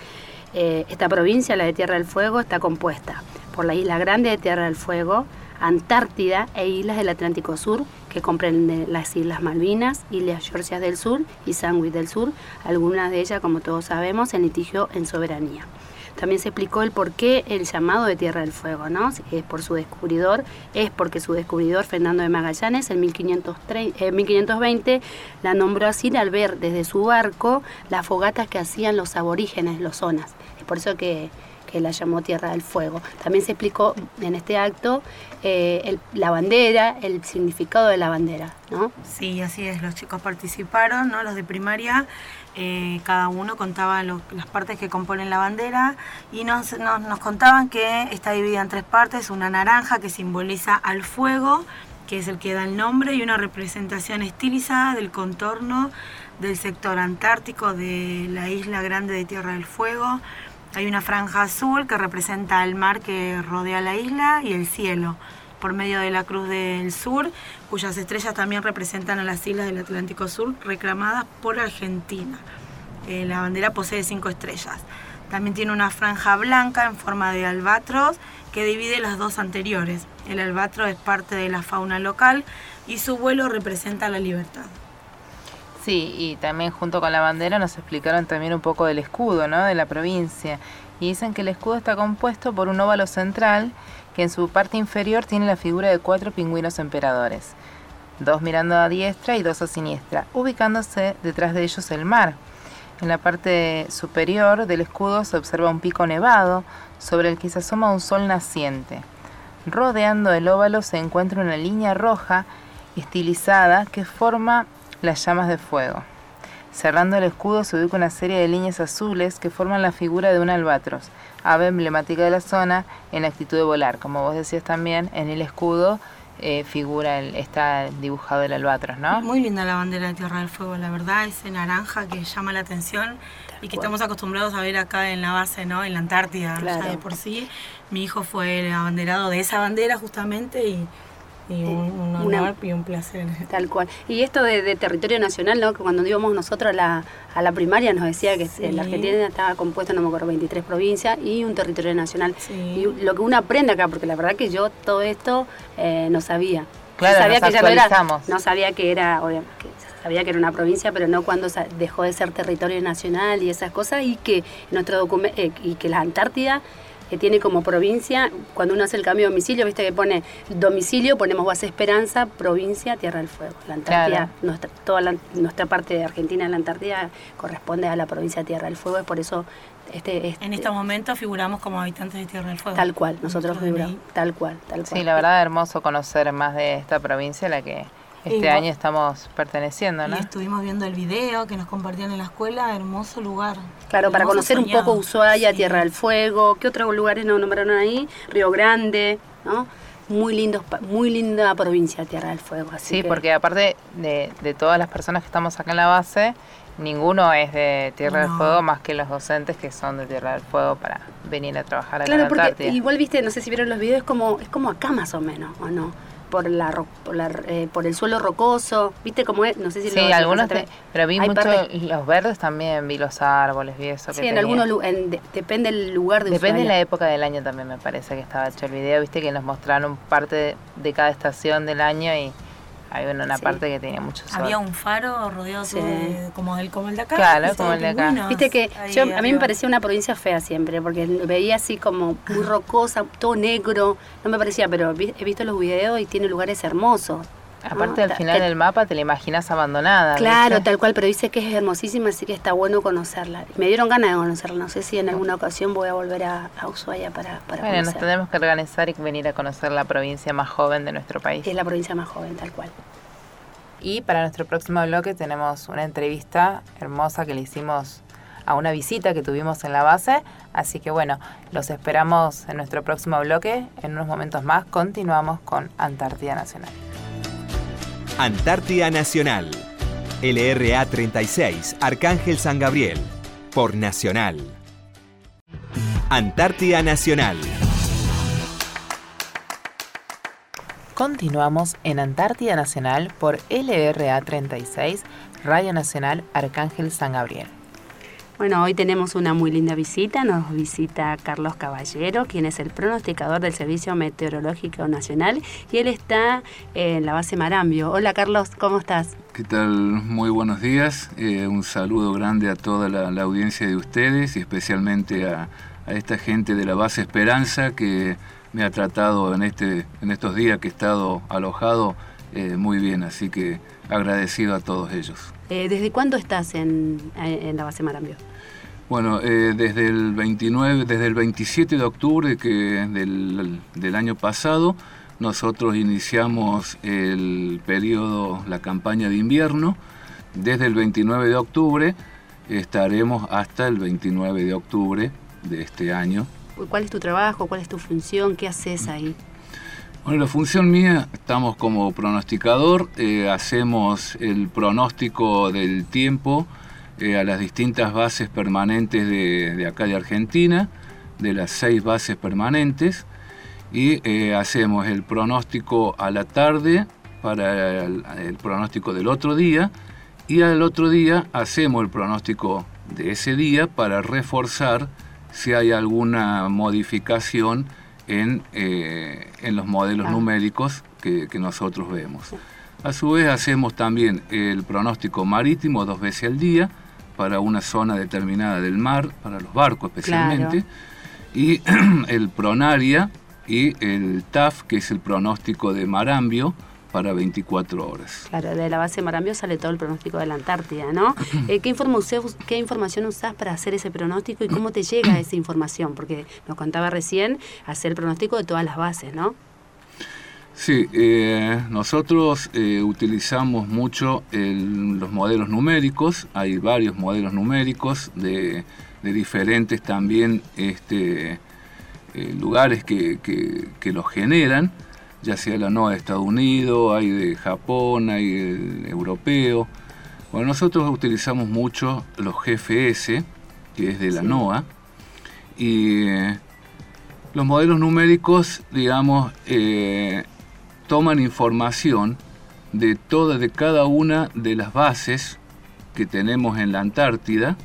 [0.54, 3.22] Eh, esta provincia, la de Tierra del Fuego, está compuesta
[3.54, 5.26] por la isla grande de Tierra del Fuego,
[5.60, 11.22] Antártida e islas del Atlántico Sur, que comprenden las Islas Malvinas, Islas Georgias del Sur
[11.46, 12.32] y Sandwich del Sur,
[12.64, 15.66] algunas de ellas, como todos sabemos, en litigio en soberanía.
[16.18, 19.10] También se explicó el por qué el llamado de Tierra del Fuego, ¿no?
[19.30, 20.42] Es por su descubridor,
[20.74, 25.00] es porque su descubridor, Fernando de Magallanes, en 1520 eh,
[25.44, 29.96] la nombró así al ver desde su barco las fogatas que hacían los aborígenes, los
[29.96, 30.32] zonas.
[30.58, 31.30] Es por eso que
[31.70, 33.00] que la llamó Tierra del Fuego.
[33.22, 35.02] También se explicó en este acto
[35.42, 38.90] eh, la bandera, el significado de la bandera, ¿no?
[39.04, 41.22] Sí, así es, los chicos participaron, ¿no?
[41.22, 42.06] Los de primaria,
[42.56, 45.94] eh, cada uno contaba las partes que componen la bandera
[46.32, 51.04] y nos, nos contaban que está dividida en tres partes, una naranja que simboliza al
[51.04, 51.64] fuego,
[52.08, 55.90] que es el que da el nombre, y una representación estilizada del contorno
[56.40, 60.20] del sector antártico de la isla grande de Tierra del Fuego,
[60.78, 65.16] hay una franja azul que representa el mar que rodea la isla y el cielo,
[65.60, 67.32] por medio de la Cruz del Sur,
[67.68, 72.38] cuyas estrellas también representan a las islas del Atlántico Sur reclamadas por Argentina.
[73.08, 74.78] Eh, la bandera posee cinco estrellas.
[75.32, 78.16] También tiene una franja blanca en forma de albatros
[78.52, 80.06] que divide las dos anteriores.
[80.28, 82.44] El albatro es parte de la fauna local
[82.86, 84.66] y su vuelo representa la libertad.
[85.88, 89.64] Sí, y también junto con la bandera nos explicaron también un poco del escudo, ¿no?
[89.64, 90.58] De la provincia.
[91.00, 93.72] Y dicen que el escudo está compuesto por un óvalo central
[94.14, 97.54] que en su parte inferior tiene la figura de cuatro pingüinos emperadores,
[98.18, 102.34] dos mirando a diestra y dos a siniestra, ubicándose detrás de ellos el mar.
[103.00, 106.64] En la parte superior del escudo se observa un pico nevado
[106.98, 109.00] sobre el que se asoma un sol naciente.
[109.64, 112.44] Rodeando el óvalo se encuentra una línea roja
[112.94, 114.66] estilizada que forma
[115.02, 116.02] las llamas de fuego.
[116.72, 120.40] Cerrando el escudo se ubica una serie de líneas azules que forman la figura de
[120.40, 121.08] un albatros,
[121.42, 123.98] ave emblemática de la zona en actitud de volar.
[123.98, 125.98] Como vos decías también, en el escudo
[126.40, 129.20] eh, figura, el, está dibujado el albatros, ¿no?
[129.22, 132.60] Muy linda la bandera de Tierra del Fuego, la verdad, ese naranja que llama la
[132.60, 133.16] atención
[133.60, 135.82] y que estamos acostumbrados a ver acá en la base, ¿no?
[135.82, 137.48] En la Antártida, ya de por sí.
[137.90, 140.86] Mi hijo fue el abanderado de esa bandera justamente y
[141.48, 143.26] y un, honor y un placer.
[143.50, 143.88] Tal cual.
[144.08, 145.72] Y esto de, territorio nacional, ¿no?
[145.72, 149.54] Que cuando íbamos nosotros a la, a la primaria nos decía que la Argentina estaba
[149.54, 152.34] compuesta, no me acuerdo, 23 provincias y un territorio nacional.
[152.50, 156.20] Y lo que uno aprende acá, porque la verdad que yo todo esto eh, no
[156.20, 156.66] sabía.
[156.96, 157.88] Claro, sabía que ya no, era,
[158.26, 159.22] no sabía que era,
[160.02, 161.46] sabía que era una provincia, pero no cuando
[161.78, 165.88] dejó de ser territorio nacional y esas cosas, y que nuestro documento, eh, y que
[165.88, 166.60] la Antártida
[167.08, 171.16] que tiene como provincia, cuando uno hace el cambio de domicilio, viste que pone domicilio,
[171.16, 173.54] ponemos base Esperanza, provincia, Tierra del Fuego.
[173.66, 178.42] La Antártida, nuestra, toda nuestra parte de Argentina en la Antártida corresponde a la provincia
[178.42, 179.44] de Tierra del Fuego, es por eso
[179.92, 182.76] este, este, en estos momentos figuramos como habitantes de Tierra del Fuego.
[182.76, 184.98] Tal cual, nosotros figuramos, tal cual, tal cual.
[184.98, 187.86] Sí, la verdad hermoso conocer más de esta provincia, la que
[188.24, 190.16] este año estamos perteneciendo, ¿no?
[190.16, 193.56] Y estuvimos viendo el video que nos compartían en la escuela, hermoso lugar.
[193.88, 198.08] Claro, para conocer un poco Ushuaia, Tierra del Fuego, ¿qué otros lugares nos nombraron ahí?
[198.28, 199.66] Río Grande, ¿no?
[200.08, 202.70] Muy lindos, muy linda provincia Tierra del Fuego.
[202.72, 206.34] Así sí, porque aparte de, de, todas las personas que estamos acá en la base,
[206.78, 210.40] ninguno es de Tierra del Fuego más que los docentes que son de Tierra del
[210.40, 213.78] Fuego para venir a trabajar acá claro, porque igual viste, no sé si vieron los
[213.78, 215.92] videos, es como, es como acá más o menos, ¿o no?
[216.30, 219.56] Por la, por, la, eh, por el suelo rocoso, ¿viste cómo es?
[219.56, 220.48] No sé si sí, algunos,
[220.92, 221.40] pero vi mucho
[221.72, 224.12] los verdes también, vi los árboles, vi eso.
[224.12, 224.68] Sí, en algunos
[225.32, 228.48] depende del lugar de Depende de la época del año también me parece que estaba
[228.48, 232.32] hecho el video, viste que nos mostraron parte de cada estación del año y
[232.90, 234.42] hay una, parte que tenía mucho sol.
[234.42, 237.16] Había un faro rodeado de, como, el, como el de acá.
[237.16, 238.28] Claro, como el de acá.
[238.28, 238.70] Viste que
[239.16, 243.36] a mí me parecía una provincia fea siempre, porque veía así como muy rocosa, todo
[243.36, 243.96] negro.
[244.24, 247.26] No me parecía, pero he visto los videos y tiene lugares hermosos.
[247.62, 250.16] Aparte, al final del mapa te la imaginas abandonada.
[250.16, 253.44] Claro, tal cual, pero dice que es hermosísima, así que está bueno conocerla.
[253.56, 256.50] Me dieron ganas de conocerla, no sé si en alguna ocasión voy a volver a,
[256.68, 260.48] Ushuaia para, para Bueno, nos tenemos que organizar y venir a conocer la provincia más
[260.48, 261.46] joven de nuestro país.
[261.46, 262.70] Es la provincia más joven, tal cual.
[263.80, 268.02] Y para nuestro próximo bloque tenemos una entrevista hermosa que le hicimos
[268.44, 270.22] a una visita que tuvimos en la base.
[270.52, 271.18] Así que bueno,
[271.52, 273.66] los esperamos en nuestro próximo bloque.
[273.82, 276.70] En unos momentos más continuamos con Antártida Nacional.
[278.18, 279.48] Antártida Nacional.
[280.22, 282.98] LRA 36, Arcángel San Gabriel.
[283.54, 284.38] Por Nacional.
[286.08, 287.36] Antártida Nacional.
[290.94, 295.04] Continuamos en Antártida Nacional por LRA 36,
[295.44, 297.57] Radio Nacional Arcángel San Gabriel.
[298.38, 300.22] Bueno, hoy tenemos una muy linda visita.
[300.22, 306.44] Nos visita Carlos Caballero, quien es el pronosticador del Servicio Meteorológico Nacional y él está
[306.72, 307.90] en la base Marambio.
[307.90, 309.16] Hola Carlos, ¿cómo estás?
[309.32, 309.70] ¿Qué tal?
[309.70, 311.10] Muy buenos días.
[311.16, 315.48] Eh, un saludo grande a toda la, audiencia de ustedes y especialmente a,
[315.88, 318.16] esta gente de la base Esperanza que
[318.52, 321.96] me ha tratado en, este, en estos días que he estado alojado
[322.34, 323.02] eh, muy bien.
[323.02, 325.18] Así que agradecido a todos ellos.
[325.50, 327.10] Eh, ¿Desde cuándo estás en,
[327.54, 328.16] la base Marambio?
[328.88, 334.76] Bueno, eh, desde el 29, desde el 27 de octubre que, del, año pasado,
[335.18, 339.76] nosotros iniciamos el periodo, la campaña de invierno.
[340.34, 341.94] Desde el 29 de octubre
[342.48, 345.10] estaremos hasta el 29 de octubre
[345.42, 346.26] de este año.
[346.68, 347.46] ¿Cuál es tu trabajo?
[347.46, 348.36] ¿Cuál es tu función?
[348.36, 349.14] ¿Qué haces ahí?
[350.08, 356.46] Bueno, la función mía, estamos como pronosticador, eh, hacemos el pronóstico del tiempo
[356.98, 360.70] eh, a las distintas bases permanentes de, acá de Argentina,
[361.18, 363.04] de las seis bases permanentes,
[363.70, 366.86] y eh, hacemos el pronóstico a la tarde
[367.20, 369.70] para el, el pronóstico del otro día,
[370.26, 372.64] y al otro día hacemos el pronóstico
[372.96, 374.88] de ese día para reforzar
[375.32, 377.66] si hay alguna modificación
[378.08, 380.10] eh, en, los modelos ah.
[380.10, 382.34] numéricos que, nosotros vemos.
[382.82, 386.70] A su vez hacemos también el pronóstico marítimo dos veces al día
[387.16, 390.64] para una zona determinada del mar, para los barcos especialmente,
[391.34, 391.60] y
[392.08, 393.10] el pronaria
[393.46, 396.54] y el TAF, que es el pronóstico de marambio,
[396.92, 398.26] para 24 horas.
[398.30, 401.14] Claro, de la base Marambio sale todo el pronóstico de la Antártida, ¿no?
[401.48, 401.74] Eh, ¿qué,
[402.46, 405.94] ¿Qué información usás para hacer ese pronóstico y cómo te llega esa información?
[405.94, 409.34] Porque nos contaba recién hacer el pronóstico de todas las bases, ¿no?
[410.54, 418.64] Sí, eh, nosotros eh, utilizamos mucho los modelos numéricos, hay varios modelos numéricos de,
[419.02, 421.38] diferentes también este,
[422.40, 423.18] lugares que,
[423.84, 424.72] los generan,
[425.22, 429.68] ya sea la NOAA de Estados Unidos, hay de Japón, hay el europeo.
[430.32, 433.24] Bueno, nosotros utilizamos mucho los GFS,
[433.76, 434.64] que es de la NOAA,
[435.56, 436.06] y
[437.34, 439.32] los modelos numéricos, digamos,
[440.86, 442.16] toman información
[442.72, 445.38] de toda, de cada una de las bases
[445.94, 447.56] que tenemos en la Antártida,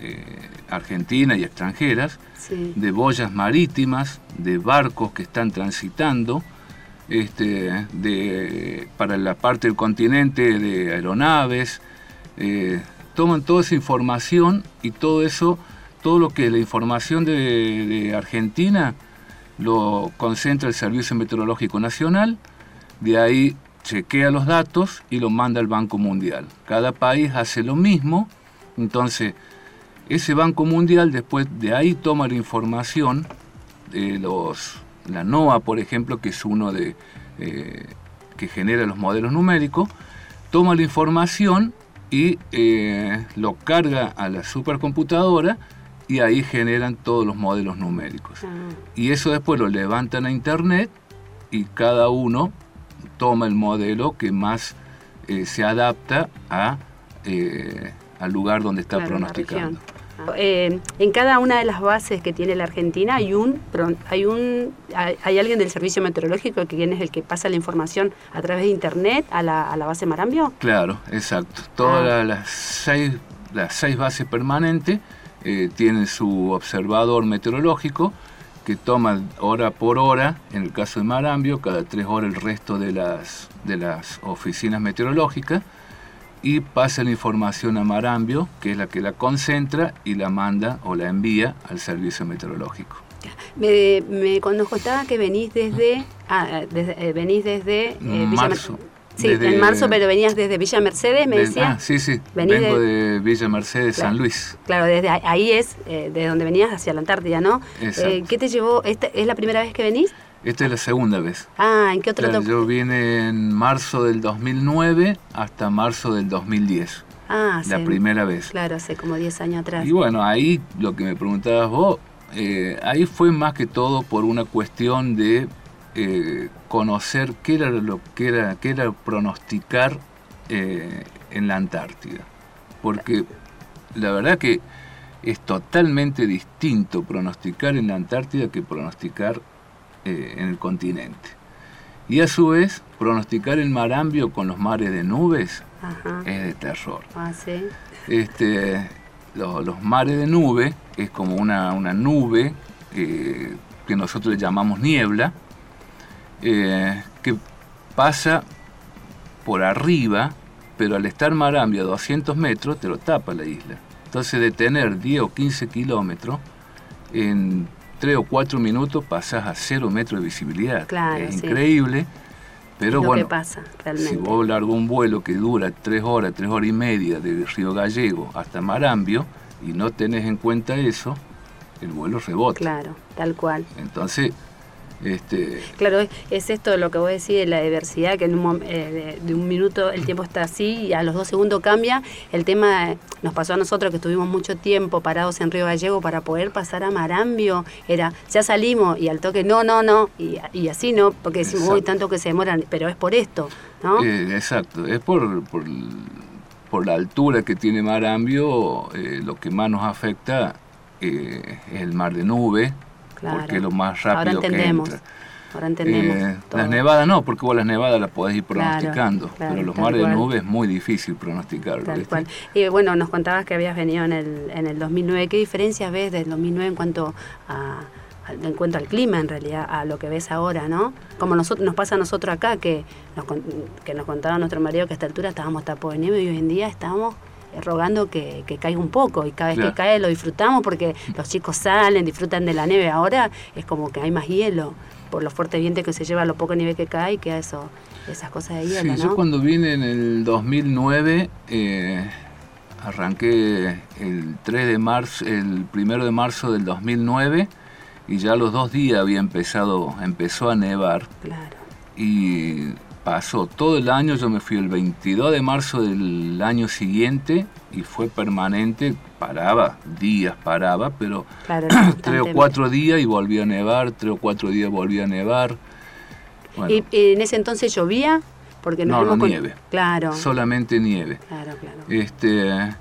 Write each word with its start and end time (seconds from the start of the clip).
eh, 0.00 0.22
argentina 0.70 1.36
y 1.36 1.44
extranjeras, 1.44 2.18
de 2.50 2.90
boyas 2.92 3.32
marítimas, 3.32 4.20
de 4.38 4.58
barcos 4.58 5.12
que 5.12 5.22
están 5.22 5.50
transitando, 5.50 6.42
este, 7.08 7.86
de, 7.92 8.88
para 8.96 9.16
la 9.16 9.34
parte 9.34 9.68
del 9.68 9.76
continente 9.76 10.58
de 10.58 10.94
aeronaves, 10.94 11.80
eh, 12.36 12.80
toman 13.14 13.42
toda 13.42 13.62
esa 13.62 13.74
información 13.74 14.62
y 14.82 14.90
todo 14.90 15.24
eso, 15.24 15.58
todo 16.02 16.18
lo 16.18 16.30
que 16.30 16.50
la 16.50 16.58
información 16.58 17.24
de, 17.24 17.86
de 17.86 18.14
Argentina 18.14 18.94
lo 19.58 20.12
concentra 20.16 20.68
el 20.68 20.74
Servicio 20.74 21.16
Meteorológico 21.16 21.80
Nacional, 21.80 22.38
de 23.00 23.18
ahí 23.18 23.56
chequea 23.82 24.30
los 24.30 24.46
datos 24.46 25.02
y 25.10 25.18
lo 25.18 25.30
manda 25.30 25.60
al 25.60 25.66
Banco 25.66 25.98
Mundial. 25.98 26.46
Cada 26.66 26.92
país 26.92 27.32
hace 27.34 27.62
lo 27.62 27.74
mismo, 27.74 28.28
entonces 28.76 29.34
ese 30.08 30.34
Banco 30.34 30.64
Mundial 30.64 31.12
después 31.12 31.46
de 31.58 31.74
ahí 31.74 31.94
toma 31.94 32.28
la 32.28 32.34
información 32.34 33.26
de 33.90 34.18
los, 34.18 34.76
la 35.08 35.24
NOAA, 35.24 35.60
por 35.60 35.78
ejemplo, 35.78 36.20
que 36.20 36.30
es 36.30 36.44
uno 36.44 36.72
de 36.72 36.96
eh, 37.38 37.86
que 38.36 38.48
genera 38.48 38.86
los 38.86 38.96
modelos 38.96 39.32
numéricos, 39.32 39.88
toma 40.50 40.74
la 40.74 40.82
información 40.82 41.74
y 42.10 42.38
eh, 42.52 43.26
lo 43.36 43.54
carga 43.54 44.06
a 44.16 44.28
la 44.28 44.44
supercomputadora 44.44 45.58
y 46.06 46.20
ahí 46.20 46.42
generan 46.42 46.96
todos 46.96 47.26
los 47.26 47.36
modelos 47.36 47.76
numéricos. 47.76 48.44
Ah. 48.44 48.48
Y 48.94 49.10
eso 49.10 49.30
después 49.30 49.60
lo 49.60 49.68
levantan 49.68 50.24
a 50.24 50.30
internet 50.30 50.90
y 51.50 51.64
cada 51.64 52.08
uno 52.08 52.50
toma 53.18 53.46
el 53.46 53.54
modelo 53.54 54.16
que 54.16 54.32
más 54.32 54.74
eh, 55.26 55.44
se 55.44 55.64
adapta 55.64 56.30
a, 56.48 56.78
eh, 57.24 57.92
al 58.18 58.32
lugar 58.32 58.62
donde 58.62 58.80
está 58.80 59.04
pronosticando. 59.04 59.78
Eh, 60.36 60.80
en 60.98 61.12
cada 61.12 61.38
una 61.38 61.58
de 61.58 61.64
las 61.64 61.80
bases 61.80 62.20
que 62.22 62.32
tiene 62.32 62.54
la 62.54 62.64
Argentina 62.64 63.16
hay 63.16 63.34
un 63.34 63.60
hay 64.10 64.24
un 64.24 64.74
hay, 64.94 65.38
alguien 65.38 65.58
del 65.58 65.70
servicio 65.70 66.02
meteorológico 66.02 66.66
que 66.66 66.82
es 66.82 67.00
el 67.00 67.10
que 67.10 67.22
pasa 67.22 67.48
la 67.48 67.56
información 67.56 68.12
a 68.32 68.42
través 68.42 68.64
de 68.64 68.70
internet 68.70 69.26
a 69.30 69.42
la, 69.42 69.70
a 69.70 69.76
la 69.76 69.86
base 69.86 70.06
Marambio. 70.06 70.52
Claro, 70.58 70.98
exacto. 71.12 71.62
Todas 71.76 72.22
ah. 72.22 72.24
las 72.24 72.48
seis 72.48 73.12
las 73.54 73.74
seis 73.74 73.96
bases 73.96 74.26
permanentes 74.26 75.00
tienen 75.76 76.06
su 76.06 76.50
observador 76.50 77.24
meteorológico 77.24 78.12
que 78.68 78.76
toma 78.76 79.22
hora 79.40 79.70
por 79.70 79.96
hora, 79.96 80.36
en 80.52 80.62
el 80.62 80.72
caso 80.74 81.00
de 81.00 81.04
Marambio, 81.04 81.62
cada 81.62 81.84
tres 81.84 82.04
horas 82.04 82.34
el 82.34 82.38
resto 82.38 82.78
de 82.78 82.92
las, 82.92 83.48
de 83.64 83.78
las 83.78 84.20
oficinas 84.22 84.78
meteorológicas, 84.78 85.62
y 86.42 86.60
pasa 86.60 87.04
la 87.04 87.10
información 87.10 87.76
a 87.76 87.84
Marambio, 87.84 88.48
que 88.60 88.72
es 88.72 88.76
la 88.76 88.86
que 88.86 89.00
la 89.00 89.12
concentra 89.12 89.94
y 90.04 90.14
la 90.14 90.28
manda 90.30 90.78
o 90.84 90.94
la 90.94 91.08
envía 91.08 91.54
al 91.68 91.78
servicio 91.80 92.24
meteorológico. 92.26 92.96
Me, 93.56 94.02
me 94.08 94.40
cuando 94.40 94.64
contaba 94.64 95.04
que 95.04 95.18
venís 95.18 95.52
desde, 95.52 96.04
ah, 96.28 96.62
eh, 96.62 97.12
venís 97.14 97.44
desde 97.44 97.90
eh, 97.90 97.96
Marzo. 98.00 98.78
Sí, 99.18 99.26
en 99.26 99.58
marzo, 99.58 99.88
pero 99.88 100.06
venías 100.06 100.36
desde 100.36 100.58
Villa 100.58 100.80
Mercedes, 100.80 101.26
me 101.26 101.38
decía. 101.38 101.72
Ah, 101.72 101.80
sí, 101.80 101.98
sí. 101.98 102.20
Vengo 102.36 102.78
de, 102.78 103.18
Villa 103.18 103.48
Mercedes, 103.48 103.96
San 103.96 104.16
Luis. 104.16 104.56
Claro, 104.64 104.84
desde 104.86 105.08
ahí 105.08 105.50
es 105.50 105.76
eh, 105.86 106.10
de 106.14 106.26
donde 106.26 106.44
venías 106.44 106.70
hacia 106.72 106.92
la 106.92 107.00
Antártida, 107.00 107.40
¿no? 107.40 107.60
Eh, 107.80 108.22
¿Qué 108.28 108.38
te 108.38 108.46
llevó? 108.46 108.84
Esta, 108.84 109.08
¿Es 109.08 109.26
la 109.26 109.34
primera 109.34 109.60
vez 109.60 109.72
que 109.72 109.82
venís? 109.82 110.14
Esta 110.44 110.64
es 110.64 110.70
la 110.70 110.76
segunda 110.76 111.20
vez. 111.20 111.48
Ah, 111.58 111.90
¿en 111.92 112.00
qué 112.00 112.10
otro 112.10 112.28
claro, 112.28 112.44
Yo 112.44 112.64
vine 112.64 113.28
en 113.28 113.52
marzo 113.52 114.04
del 114.04 114.20
2009 114.20 115.18
hasta 115.32 115.68
marzo 115.68 116.14
del 116.14 116.28
2010. 116.28 117.04
Ah, 117.28 117.62
La 117.68 117.84
primera 117.84 118.24
vez. 118.24 118.50
Claro, 118.50 118.76
hace 118.76 118.96
como 118.96 119.16
10 119.16 119.40
años 119.42 119.60
atrás. 119.60 119.86
Y 119.86 119.92
bueno, 119.92 120.22
ahí 120.22 120.60
lo 120.78 120.96
que 120.96 121.04
me 121.04 121.14
preguntabas 121.14 121.68
vos, 121.68 121.98
eh, 122.34 122.78
ahí 122.82 123.04
fue 123.04 123.32
más 123.32 123.52
que 123.52 123.66
todo 123.66 124.02
por 124.02 124.24
una 124.24 124.44
cuestión 124.44 125.16
de 125.16 125.48
eh, 125.94 126.48
conocer 126.68 127.34
qué 127.42 127.56
era 127.56 127.70
lo 127.70 128.00
que 128.14 128.28
era, 128.28 128.56
qué 128.56 128.70
era 128.70 128.90
pronosticar 128.92 129.98
eh, 130.48 131.04
en 131.30 131.48
la 131.48 131.56
Antártida. 131.56 132.20
Porque 132.80 133.24
la 133.94 134.12
verdad 134.12 134.38
que 134.38 134.60
es 135.22 135.40
totalmente 135.40 136.26
distinto 136.26 137.02
pronosticar 137.02 137.76
en 137.76 137.88
la 137.88 137.96
Antártida 137.96 138.48
que 138.48 138.62
pronosticar 138.62 139.40
eh, 140.04 140.34
en 140.38 140.48
el 140.48 140.58
continente. 140.58 141.30
Y 142.08 142.20
a 142.20 142.28
su 142.28 142.48
vez, 142.48 142.82
pronosticar 142.98 143.58
el 143.58 143.70
marambio 143.70 144.32
con 144.32 144.46
los 144.46 144.58
mares 144.58 144.90
de 144.90 145.04
nubes 145.04 145.62
es 146.24 146.42
de 146.42 146.54
terror. 146.54 147.00
Ah, 147.14 147.30
este, 148.08 148.88
los 149.34 149.82
mares 149.82 150.16
de 150.16 150.26
nube 150.26 150.74
es 150.96 151.10
como 151.10 151.36
una, 151.36 151.72
una 151.72 151.92
nube 151.92 152.54
que 153.88 153.96
nosotros 153.96 154.34
le 154.34 154.40
llamamos 154.40 154.80
niebla, 154.80 155.32
eh, 156.42 157.02
que 157.22 157.34
pasa 157.96 158.44
por 159.44 159.64
arriba, 159.64 160.30
pero 160.76 160.96
al 160.96 161.06
estar 161.06 161.32
Marambio 161.32 161.82
a 161.82 161.86
200 161.86 162.36
metros 162.36 162.78
te 162.78 162.86
lo 162.86 162.98
tapa 162.98 163.34
la 163.34 163.44
isla. 163.44 163.78
Entonces 164.04 164.40
de 164.40 164.50
tener 164.50 165.00
10 165.00 165.22
o 165.22 165.34
15 165.34 165.68
kilómetros, 165.68 166.38
en 167.12 167.66
3 167.98 168.16
o 168.16 168.22
4 168.22 168.58
minutos 168.58 169.04
pasas 169.04 169.46
a 169.46 169.54
0 169.54 169.90
metros 169.90 170.20
de 170.20 170.24
visibilidad. 170.24 170.86
es 171.18 171.42
increíble. 171.42 172.06
Pero 172.78 173.02
bueno, 173.02 173.26
pasa, 173.26 173.64
si 173.96 174.14
vos 174.14 174.46
largo 174.46 174.72
un 174.72 174.86
vuelo 174.86 175.24
que 175.24 175.34
dura 175.34 175.72
3 175.72 176.02
horas, 176.04 176.32
3 176.34 176.48
horas 176.48 176.68
y 176.68 176.72
media 176.72 177.18
de 177.18 177.44
Río 177.44 177.74
Gallego 177.74 178.30
hasta 178.34 178.60
Marambio 178.60 179.26
y 179.66 179.72
no 179.72 179.90
tenés 179.90 180.24
en 180.26 180.36
cuenta 180.36 180.76
eso, 180.76 181.16
el 181.80 181.88
vuelo 181.88 182.20
rebota. 182.20 182.58
Claro, 182.58 182.94
tal 183.16 183.34
cual. 183.34 183.64
Entonces, 183.78 184.32
este... 185.04 185.62
Claro, 185.76 186.08
es 186.30 186.50
esto 186.50 186.76
lo 186.76 186.90
que 186.90 186.98
vos 186.98 187.08
decís 187.08 187.28
de 187.28 187.46
la 187.46 187.60
diversidad, 187.60 188.18
que 188.18 188.24
en 188.24 188.38
un, 188.38 188.62
eh, 188.64 189.18
de, 189.20 189.34
un 189.34 189.46
minuto 189.46 189.90
el 189.90 190.04
tiempo 190.04 190.22
está 190.22 190.42
así 190.42 190.86
y 190.86 190.92
a 190.92 191.02
los 191.02 191.14
dos 191.14 191.28
segundos 191.28 191.60
cambia. 191.60 192.02
El 192.32 192.44
tema 192.44 192.96
nos 193.22 193.32
pasó 193.32 193.54
a 193.54 193.56
nosotros 193.56 193.90
que 193.90 193.96
estuvimos 193.96 194.26
mucho 194.26 194.56
tiempo 194.56 195.00
parados 195.00 195.40
en 195.40 195.50
Río 195.50 195.66
Gallego 195.66 196.00
para 196.00 196.20
poder 196.22 196.50
pasar 196.50 196.82
a 196.82 196.90
Marambio. 196.90 197.64
Era, 197.86 198.12
ya 198.30 198.42
salimos 198.42 198.98
y 198.98 199.08
al 199.08 199.20
toque, 199.20 199.44
no, 199.44 199.62
no, 199.62 199.82
no, 199.82 200.10
y, 200.18 200.68
así 200.68 200.92
no, 200.92 201.12
porque 201.12 201.40
decimos, 201.40 201.68
uy, 201.68 201.82
tanto 201.82 202.08
que 202.08 202.18
se 202.18 202.30
demoran, 202.30 202.64
pero 202.68 202.88
es 202.88 202.96
por 202.96 203.14
esto, 203.14 203.48
¿no? 203.82 204.02
Eh, 204.02 204.34
exacto, 204.34 204.86
es 204.86 204.98
por, 204.98 205.44
por, 205.44 205.64
por, 206.70 206.86
la 206.86 206.94
altura 206.94 207.42
que 207.42 207.54
tiene 207.54 207.82
Marambio, 207.82 208.92
eh, 208.94 209.20
lo 209.22 209.36
que 209.36 209.50
más 209.50 209.70
nos 209.70 209.82
afecta 209.82 210.56
es 211.00 211.40
el 211.72 211.94
mar 211.94 212.12
de 212.14 212.24
nube 212.24 212.74
porque 213.20 213.56
es 213.56 213.62
lo 213.62 213.70
más 213.70 214.02
rápido 214.02 214.18
Ahora 214.18 214.32
entendemos. 214.32 214.88
que 214.88 214.94
entra. 214.96 215.10
Ahora 215.54 215.66
entendemos. 215.66 216.16
Eh, 216.16 216.36
las 216.52 216.68
nevadas 216.68 217.06
no, 217.06 217.22
porque 217.22 217.46
vos 217.46 217.56
las 217.56 217.64
nevadas 217.64 218.00
las 218.00 218.10
podés 218.10 218.36
ir 218.36 218.44
pronosticando, 218.44 219.30
pero 219.38 219.62
los 219.62 219.76
mares 219.76 220.02
de 220.02 220.08
nube 220.08 220.38
es 220.38 220.44
muy 220.44 220.68
difícil 220.68 221.14
pronosticar. 221.16 221.82
Y 222.54 222.68
bueno, 222.68 222.96
nos 222.96 223.08
contabas 223.08 223.44
que 223.44 223.54
habías 223.54 223.74
venido 223.74 224.04
en 224.04 224.12
el, 224.12 224.50
en 224.50 224.66
el 224.66 224.78
2009. 224.78 225.28
¿Qué 225.28 225.38
diferencias 225.38 225.90
ves 225.90 226.12
del 226.12 226.28
2009 226.28 226.66
en 226.66 226.74
cuanto 226.74 227.14
a, 227.48 227.80
en 228.30 228.52
cuanto 228.52 228.78
al 228.78 228.84
clima 228.84 229.20
en 229.20 229.28
realidad, 229.28 229.66
a 229.68 229.84
lo 229.84 229.98
que 229.98 230.08
ves 230.08 230.30
ahora, 230.30 230.68
¿no? 230.68 230.92
Como 231.18 231.34
nosotros, 231.34 231.64
nos 231.64 231.74
pasa 231.74 231.94
a 231.94 231.98
nosotros 231.98 232.34
acá, 232.34 232.58
que 232.58 232.84
nos, 233.16 233.24
que 233.84 233.94
nos 233.94 234.04
contaba 234.04 234.38
nuestro 234.38 234.60
marido 234.60 234.86
que 234.86 234.92
a 234.92 234.96
esta 234.96 235.06
altura 235.06 235.30
estábamos 235.30 235.64
tapo 235.64 235.90
de 235.90 235.98
nieve 235.98 236.22
y 236.22 236.28
hoy 236.28 236.38
en 236.38 236.48
día 236.48 236.68
estamos 236.68 237.14
rogando 237.62 238.08
que, 238.10 238.44
caiga 238.60 238.78
un 238.78 238.88
poco 238.88 239.26
y 239.26 239.32
cada 239.32 239.54
vez 239.54 239.64
que 239.64 239.74
cae 239.74 239.98
lo 239.98 240.08
disfrutamos 240.08 240.62
porque 240.62 240.94
los 241.16 241.28
chicos 241.28 241.56
salen, 241.56 242.04
disfrutan 242.04 242.44
de 242.44 242.54
la 242.54 242.66
nieve. 242.66 242.88
Ahora 242.88 243.30
es 243.56 243.64
como 243.64 243.90
que 243.90 244.00
hay 244.00 244.10
más 244.10 244.26
hielo 244.26 244.74
por 245.10 245.22
los 245.22 245.32
fuertes 245.32 245.60
vientos 245.60 245.84
que 245.84 245.92
se 245.92 246.04
lleva, 246.04 246.24
lo 246.24 246.34
poco 246.34 246.54
nieve 246.54 246.74
que 246.74 246.86
cae 246.86 247.14
y 247.14 247.18
queda 247.18 247.38
eso, 247.38 247.70
esas 248.10 248.30
cosas 248.30 248.58
de 248.58 248.68
hielo. 248.68 248.96
Sí, 248.96 249.02
yo 249.02 249.14
cuando 249.14 249.40
vine 249.40 249.72
en 249.72 249.82
el 249.82 250.24
2009 250.24 251.30
eh, 251.48 252.10
arranqué 252.84 253.80
el 253.98 254.36
3 254.42 254.66
de 254.66 254.78
marzo, 254.78 255.24
el 255.24 255.66
1 255.74 256.04
de 256.04 256.10
marzo 256.10 256.52
del 256.52 256.64
2009 256.64 257.48
y 258.06 258.18
ya 258.18 258.36
los 258.36 258.52
dos 258.52 258.72
días 258.72 259.00
había 259.00 259.18
empezado, 259.18 259.94
empezó 260.02 260.50
a 260.50 260.56
nevar. 260.56 261.08
Claro. 261.22 261.56
y 261.96 262.72
pasó 263.08 263.46
todo 263.46 263.78
el 263.78 263.88
año, 263.88 264.16
yo 264.16 264.28
me 264.28 264.38
fui 264.38 264.58
el 264.58 264.68
22 264.68 265.32
de 265.32 265.40
marzo 265.40 265.80
del 265.80 266.42
año 266.42 266.68
siguiente 266.68 267.46
y 267.72 267.80
fue 267.80 268.08
permanente, 268.08 268.94
paraba, 269.18 269.78
días 269.98 270.34
paraba, 270.44 270.90
pero 270.90 271.24
tres 272.02 272.20
o 272.20 272.26
cuatro 272.34 272.68
días 272.68 273.00
y 273.00 273.06
volvía 273.06 273.44
a 273.44 273.46
nevar, 273.46 273.92
tres 273.92 274.12
o 274.12 274.16
cuatro 274.18 274.50
días 274.50 274.70
volvía 274.70 275.04
a 275.04 275.06
nevar. 275.06 275.56
¿Y, 276.68 276.84
en 276.92 277.22
ese 277.22 277.36
entonces 277.36 277.74
llovía? 277.74 278.20
Porque 278.60 278.84
no, 278.84 279.02
no 279.02 279.16
nieve. 279.16 279.54
Claro. 279.70 280.12
Solamente 280.12 280.78
nieve. 280.78 281.18
Claro, 281.28 281.52
claro. 281.58 281.78
Este, 281.88 282.76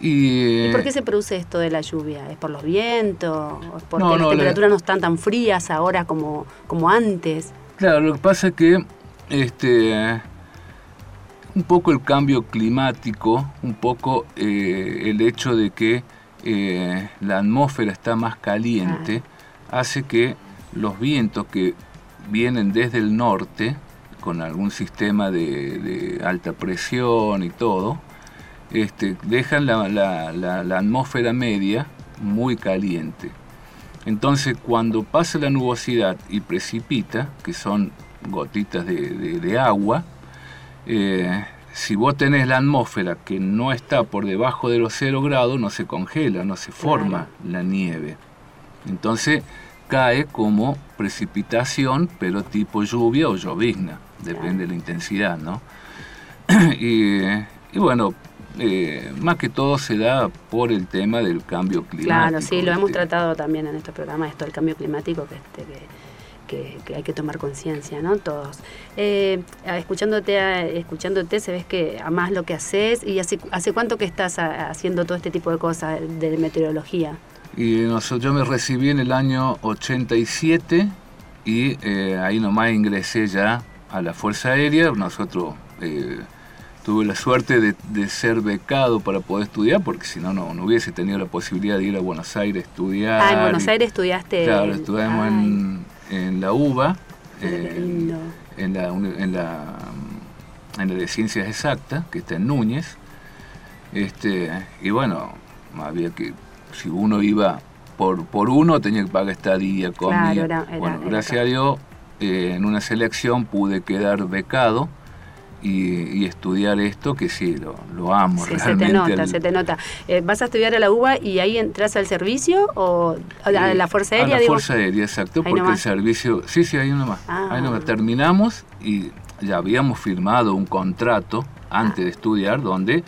y, 0.00 0.72
por 0.72 0.82
qué 0.82 0.92
se 0.92 1.02
produce 1.02 1.36
esto 1.36 1.58
de 1.58 1.68
la 1.68 1.82
lluvia? 1.82 2.30
¿Es 2.30 2.38
por 2.38 2.48
los 2.48 2.62
vientos? 2.62 3.58
¿Porque 3.90 4.18
las 4.18 4.30
temperaturas 4.30 4.70
no 4.70 4.76
están 4.76 5.00
tan 5.02 5.18
frías 5.18 5.70
ahora 5.70 6.06
como, 6.06 6.46
como 6.66 6.88
antes? 6.88 7.52
Claro, 7.76 8.00
lo 8.00 8.14
que 8.14 8.20
pasa 8.20 8.48
es 8.48 8.54
que 8.54 8.86
este, 9.28 10.20
un 11.54 11.62
poco 11.62 11.92
el 11.92 12.02
cambio 12.02 12.42
climático, 12.42 13.50
un 13.62 13.74
poco 13.74 14.26
eh, 14.36 15.02
el 15.06 15.20
hecho 15.20 15.56
de 15.56 15.70
que 15.70 16.04
eh, 16.44 17.08
la 17.20 17.38
atmósfera 17.38 17.92
está 17.92 18.16
más 18.16 18.36
caliente, 18.36 19.22
hace 19.70 20.02
que 20.04 20.36
los 20.72 20.98
vientos 21.00 21.46
que 21.46 21.74
vienen 22.30 22.72
desde 22.72 22.98
el 22.98 23.16
norte, 23.16 23.76
con 24.20 24.42
algún 24.42 24.70
sistema 24.70 25.30
de 25.30 26.20
alta 26.24 26.52
presión 26.52 27.44
y 27.44 27.50
todo, 27.50 28.00
este, 28.70 29.16
dejan 29.22 29.66
la, 29.66 30.78
atmósfera 30.78 31.32
media 31.32 31.86
muy 32.20 32.56
caliente. 32.56 33.30
Entonces 34.04 34.56
cuando 34.60 35.02
pasa 35.02 35.38
la 35.38 35.50
nubosidad 35.50 36.16
y 36.28 36.40
precipita, 36.40 37.30
que 37.42 37.52
son 37.52 37.92
gotitas 38.30 38.86
de, 38.86 39.58
agua, 39.58 40.04
eh, 40.86 41.44
si 41.72 41.94
vos 41.94 42.16
tenés 42.16 42.46
la 42.46 42.58
atmósfera 42.58 43.16
que 43.24 43.38
no 43.38 43.72
está 43.72 44.04
por 44.04 44.24
debajo 44.26 44.68
de 44.68 44.78
los 44.78 44.94
0 44.94 45.22
grados, 45.22 45.60
no 45.60 45.70
se 45.70 45.86
congela, 45.86 46.44
no 46.44 46.56
se 46.56 46.72
forma 46.72 47.26
la 47.46 47.62
nieve. 47.62 48.16
Entonces 48.88 49.42
cae 49.88 50.24
como 50.24 50.76
precipitación, 50.96 52.08
pero 52.18 52.42
tipo 52.42 52.82
lluvia 52.82 53.28
o 53.28 53.36
llovizna, 53.36 53.98
depende 54.24 54.64
de 54.64 54.68
la 54.68 54.74
intensidad, 54.74 55.38
¿no? 55.38 55.60
y, 56.78 57.20
y 57.72 57.78
bueno, 57.78 58.14
eh, 58.58 59.12
más 59.20 59.36
que 59.36 59.50
todo 59.50 59.76
se 59.78 59.98
da 59.98 60.28
por 60.28 60.72
el 60.72 60.86
tema 60.86 61.20
del 61.20 61.44
cambio 61.44 61.82
climático. 61.82 62.08
Claro, 62.08 62.40
sí, 62.40 62.62
lo 62.62 62.72
hemos 62.72 62.90
tratado 62.90 63.34
también 63.34 63.66
en 63.66 63.76
este 63.76 63.92
programa, 63.92 64.28
esto 64.28 64.44
del 64.44 64.54
cambio 64.54 64.74
climático, 64.76 65.22
este, 65.22 65.62
que, 65.64 65.86
que, 66.46 66.78
hay 66.94 67.02
que 67.02 67.12
tomar 67.12 67.38
conciencia, 67.38 68.00
¿no? 68.00 68.16
Todos. 68.16 68.58
Eh, 68.96 69.42
escuchándote, 69.64 70.78
escuchándote, 70.78 71.40
se 71.40 71.52
ves 71.52 71.64
que 71.64 72.00
amás 72.02 72.30
lo 72.30 72.44
que 72.44 72.54
haces 72.54 73.04
y 73.04 73.18
hace, 73.18 73.38
hace 73.50 73.72
cuánto 73.72 73.98
que 73.98 74.04
estás 74.04 74.38
haciendo 74.38 75.04
todo 75.04 75.16
este 75.16 75.30
tipo 75.30 75.50
de 75.50 75.58
cosas 75.58 76.00
de 76.00 76.36
meteorología. 76.38 77.16
Y 77.56 77.80
nosotros, 77.80 78.22
yo 78.22 78.32
me 78.32 78.44
recibí 78.44 78.90
en 78.90 78.98
el 78.98 79.12
año 79.12 79.58
87 79.62 80.88
y 81.44 81.78
eh, 81.82 82.18
ahí 82.18 82.40
nomás 82.40 82.72
ingresé 82.72 83.26
ya 83.26 83.62
a 83.90 84.02
la 84.02 84.12
Fuerza 84.12 84.52
Aérea. 84.52 84.90
Nosotros 84.92 85.54
tuve 86.86 87.04
la 87.04 87.16
suerte 87.16 87.60
de, 87.60 88.08
ser 88.08 88.40
becado 88.40 89.00
para 89.00 89.18
poder 89.18 89.48
estudiar, 89.48 89.82
porque 89.82 90.06
si 90.06 90.20
no, 90.20 90.32
no, 90.32 90.44
hubiese 90.64 90.92
tenido 90.92 91.18
la 91.18 91.26
posibilidad 91.26 91.78
de 91.78 91.82
ir 91.82 91.96
a 91.96 92.00
Buenos 92.00 92.36
Aires 92.36 92.62
a 92.62 92.68
estudiar. 92.68 93.20
Ah, 93.20 93.32
en 93.32 93.40
Buenos 93.40 93.66
Aires 93.66 93.88
estudiaste. 93.88 94.44
Claro, 94.44 94.72
estudiamos 94.72 95.26
en, 95.26 95.84
la 96.10 96.52
UBA, 96.52 96.96
en, 97.40 98.08
la, 98.08 98.18
en, 98.56 99.32
la, 99.32 99.78
en 100.78 100.88
la 100.88 100.94
de 100.94 101.08
Ciencias 101.08 101.46
Exactas, 101.48 102.04
que 102.10 102.18
está 102.18 102.36
en 102.36 102.46
Núñez. 102.46 102.96
Este, 103.92 104.50
y 104.82 104.90
bueno, 104.90 105.32
había 105.78 106.10
que, 106.10 106.34
si 106.72 106.88
uno 106.88 107.22
iba 107.22 107.60
por, 107.96 108.24
por 108.26 108.50
uno, 108.50 108.80
tenía 108.80 109.04
que 109.04 109.10
pagar 109.10 109.30
estadía, 109.30 109.92
comida. 109.92 110.46
Claro, 110.46 110.66
bueno, 110.78 111.00
gracias 111.04 111.40
a 111.40 111.44
Dios, 111.44 111.78
eh, 112.20 112.52
en 112.54 112.64
una 112.64 112.80
selección 112.80 113.44
pude 113.44 113.82
quedar 113.82 114.26
becado 114.26 114.88
y, 115.62 116.24
estudiar 116.26 116.78
esto, 116.80 117.14
que 117.14 117.28
sí, 117.28 117.56
lo, 117.56 117.74
lo 117.94 118.14
amo. 118.14 118.44
Sí, 118.44 118.58
se 118.58 118.76
te 118.76 118.88
nota, 118.88 119.26
se 119.26 119.40
te 119.40 119.50
nota. 119.50 119.78
Eh, 120.08 120.20
¿Vas 120.24 120.42
a 120.42 120.46
estudiar 120.46 120.74
a 120.74 120.78
la 120.78 120.90
UBA 120.90 121.18
y 121.18 121.38
ahí 121.38 121.58
entras 121.58 121.96
al 121.96 122.06
servicio 122.06 122.68
o 122.74 123.16
a 123.44 123.50
la, 123.50 123.72
eh, 123.72 123.88
Fuerza 123.88 124.16
Aérea? 124.16 124.36
A 124.36 124.40
la 124.40 124.46
Fuerza 124.46 124.74
Aérea, 124.74 125.04
exacto, 125.04 125.42
porque 125.42 125.68
el 125.68 125.78
servicio, 125.78 126.42
sí, 126.46 126.64
sí, 126.64 126.76
ahí 126.76 126.90
nomás. 126.90 127.20
Ah. 127.28 127.48
Ahí 127.50 127.62
nomás 127.62 127.84
terminamos 127.84 128.64
y 128.80 129.10
ya 129.40 129.56
habíamos 129.56 129.98
firmado 129.98 130.54
un 130.54 130.66
contrato 130.66 131.44
antes 131.70 132.04
de 132.04 132.10
estudiar 132.10 132.62
donde 132.62 133.04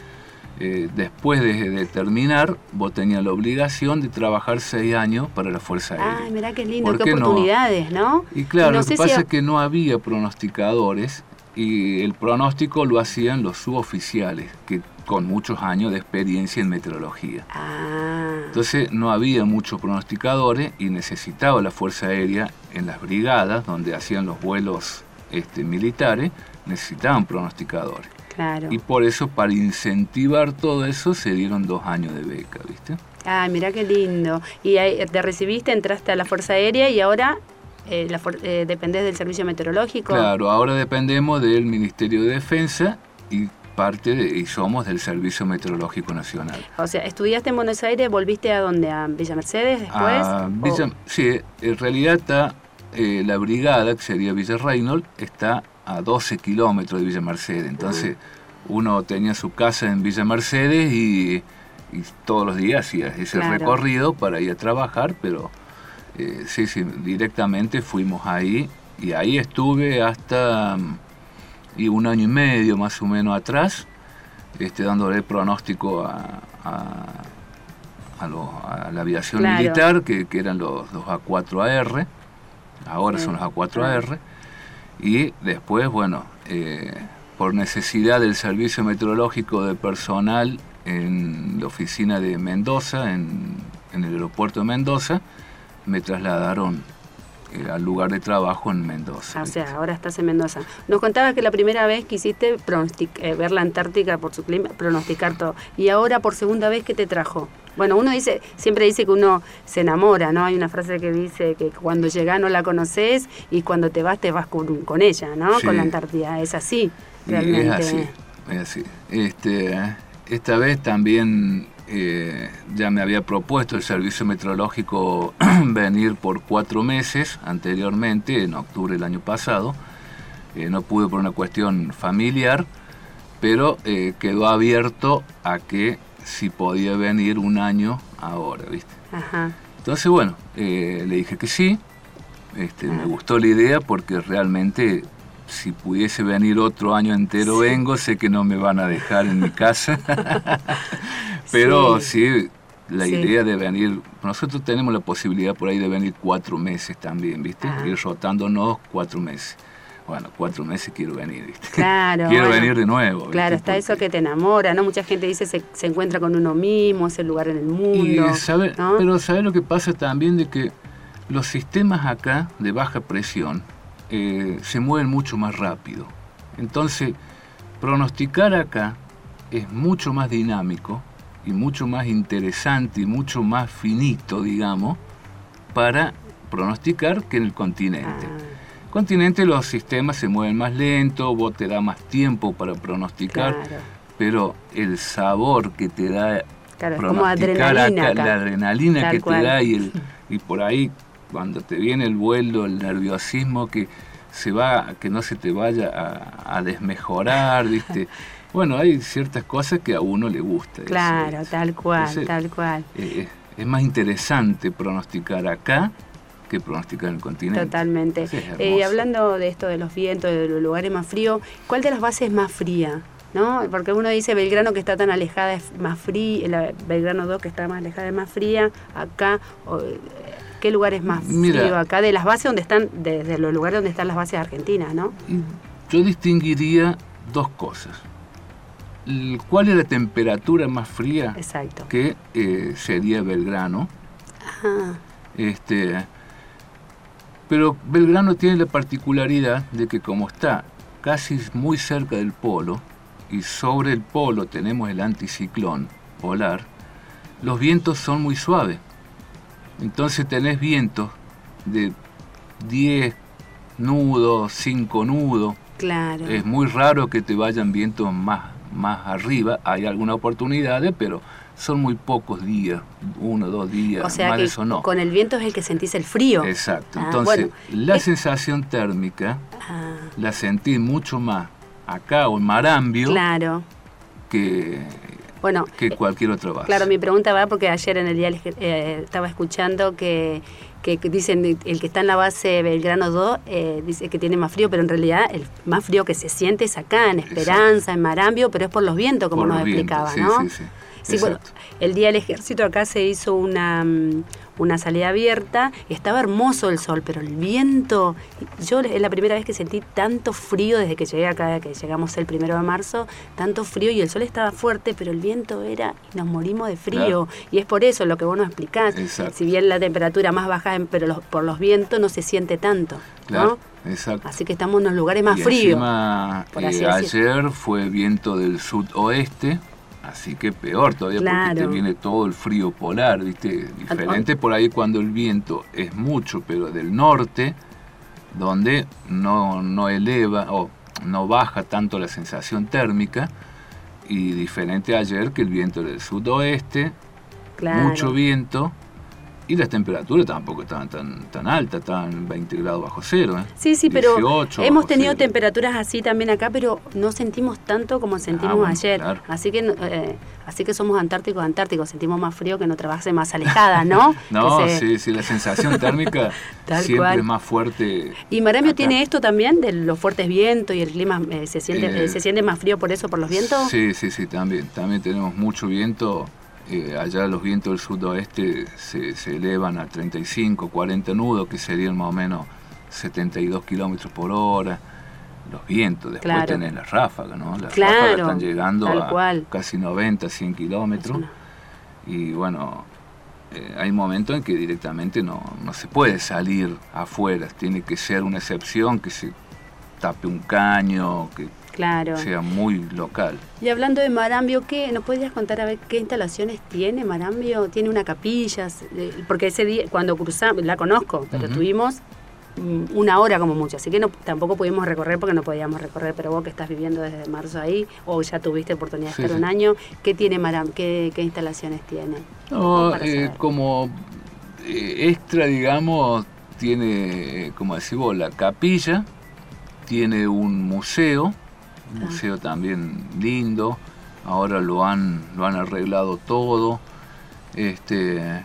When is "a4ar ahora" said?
80.91-83.19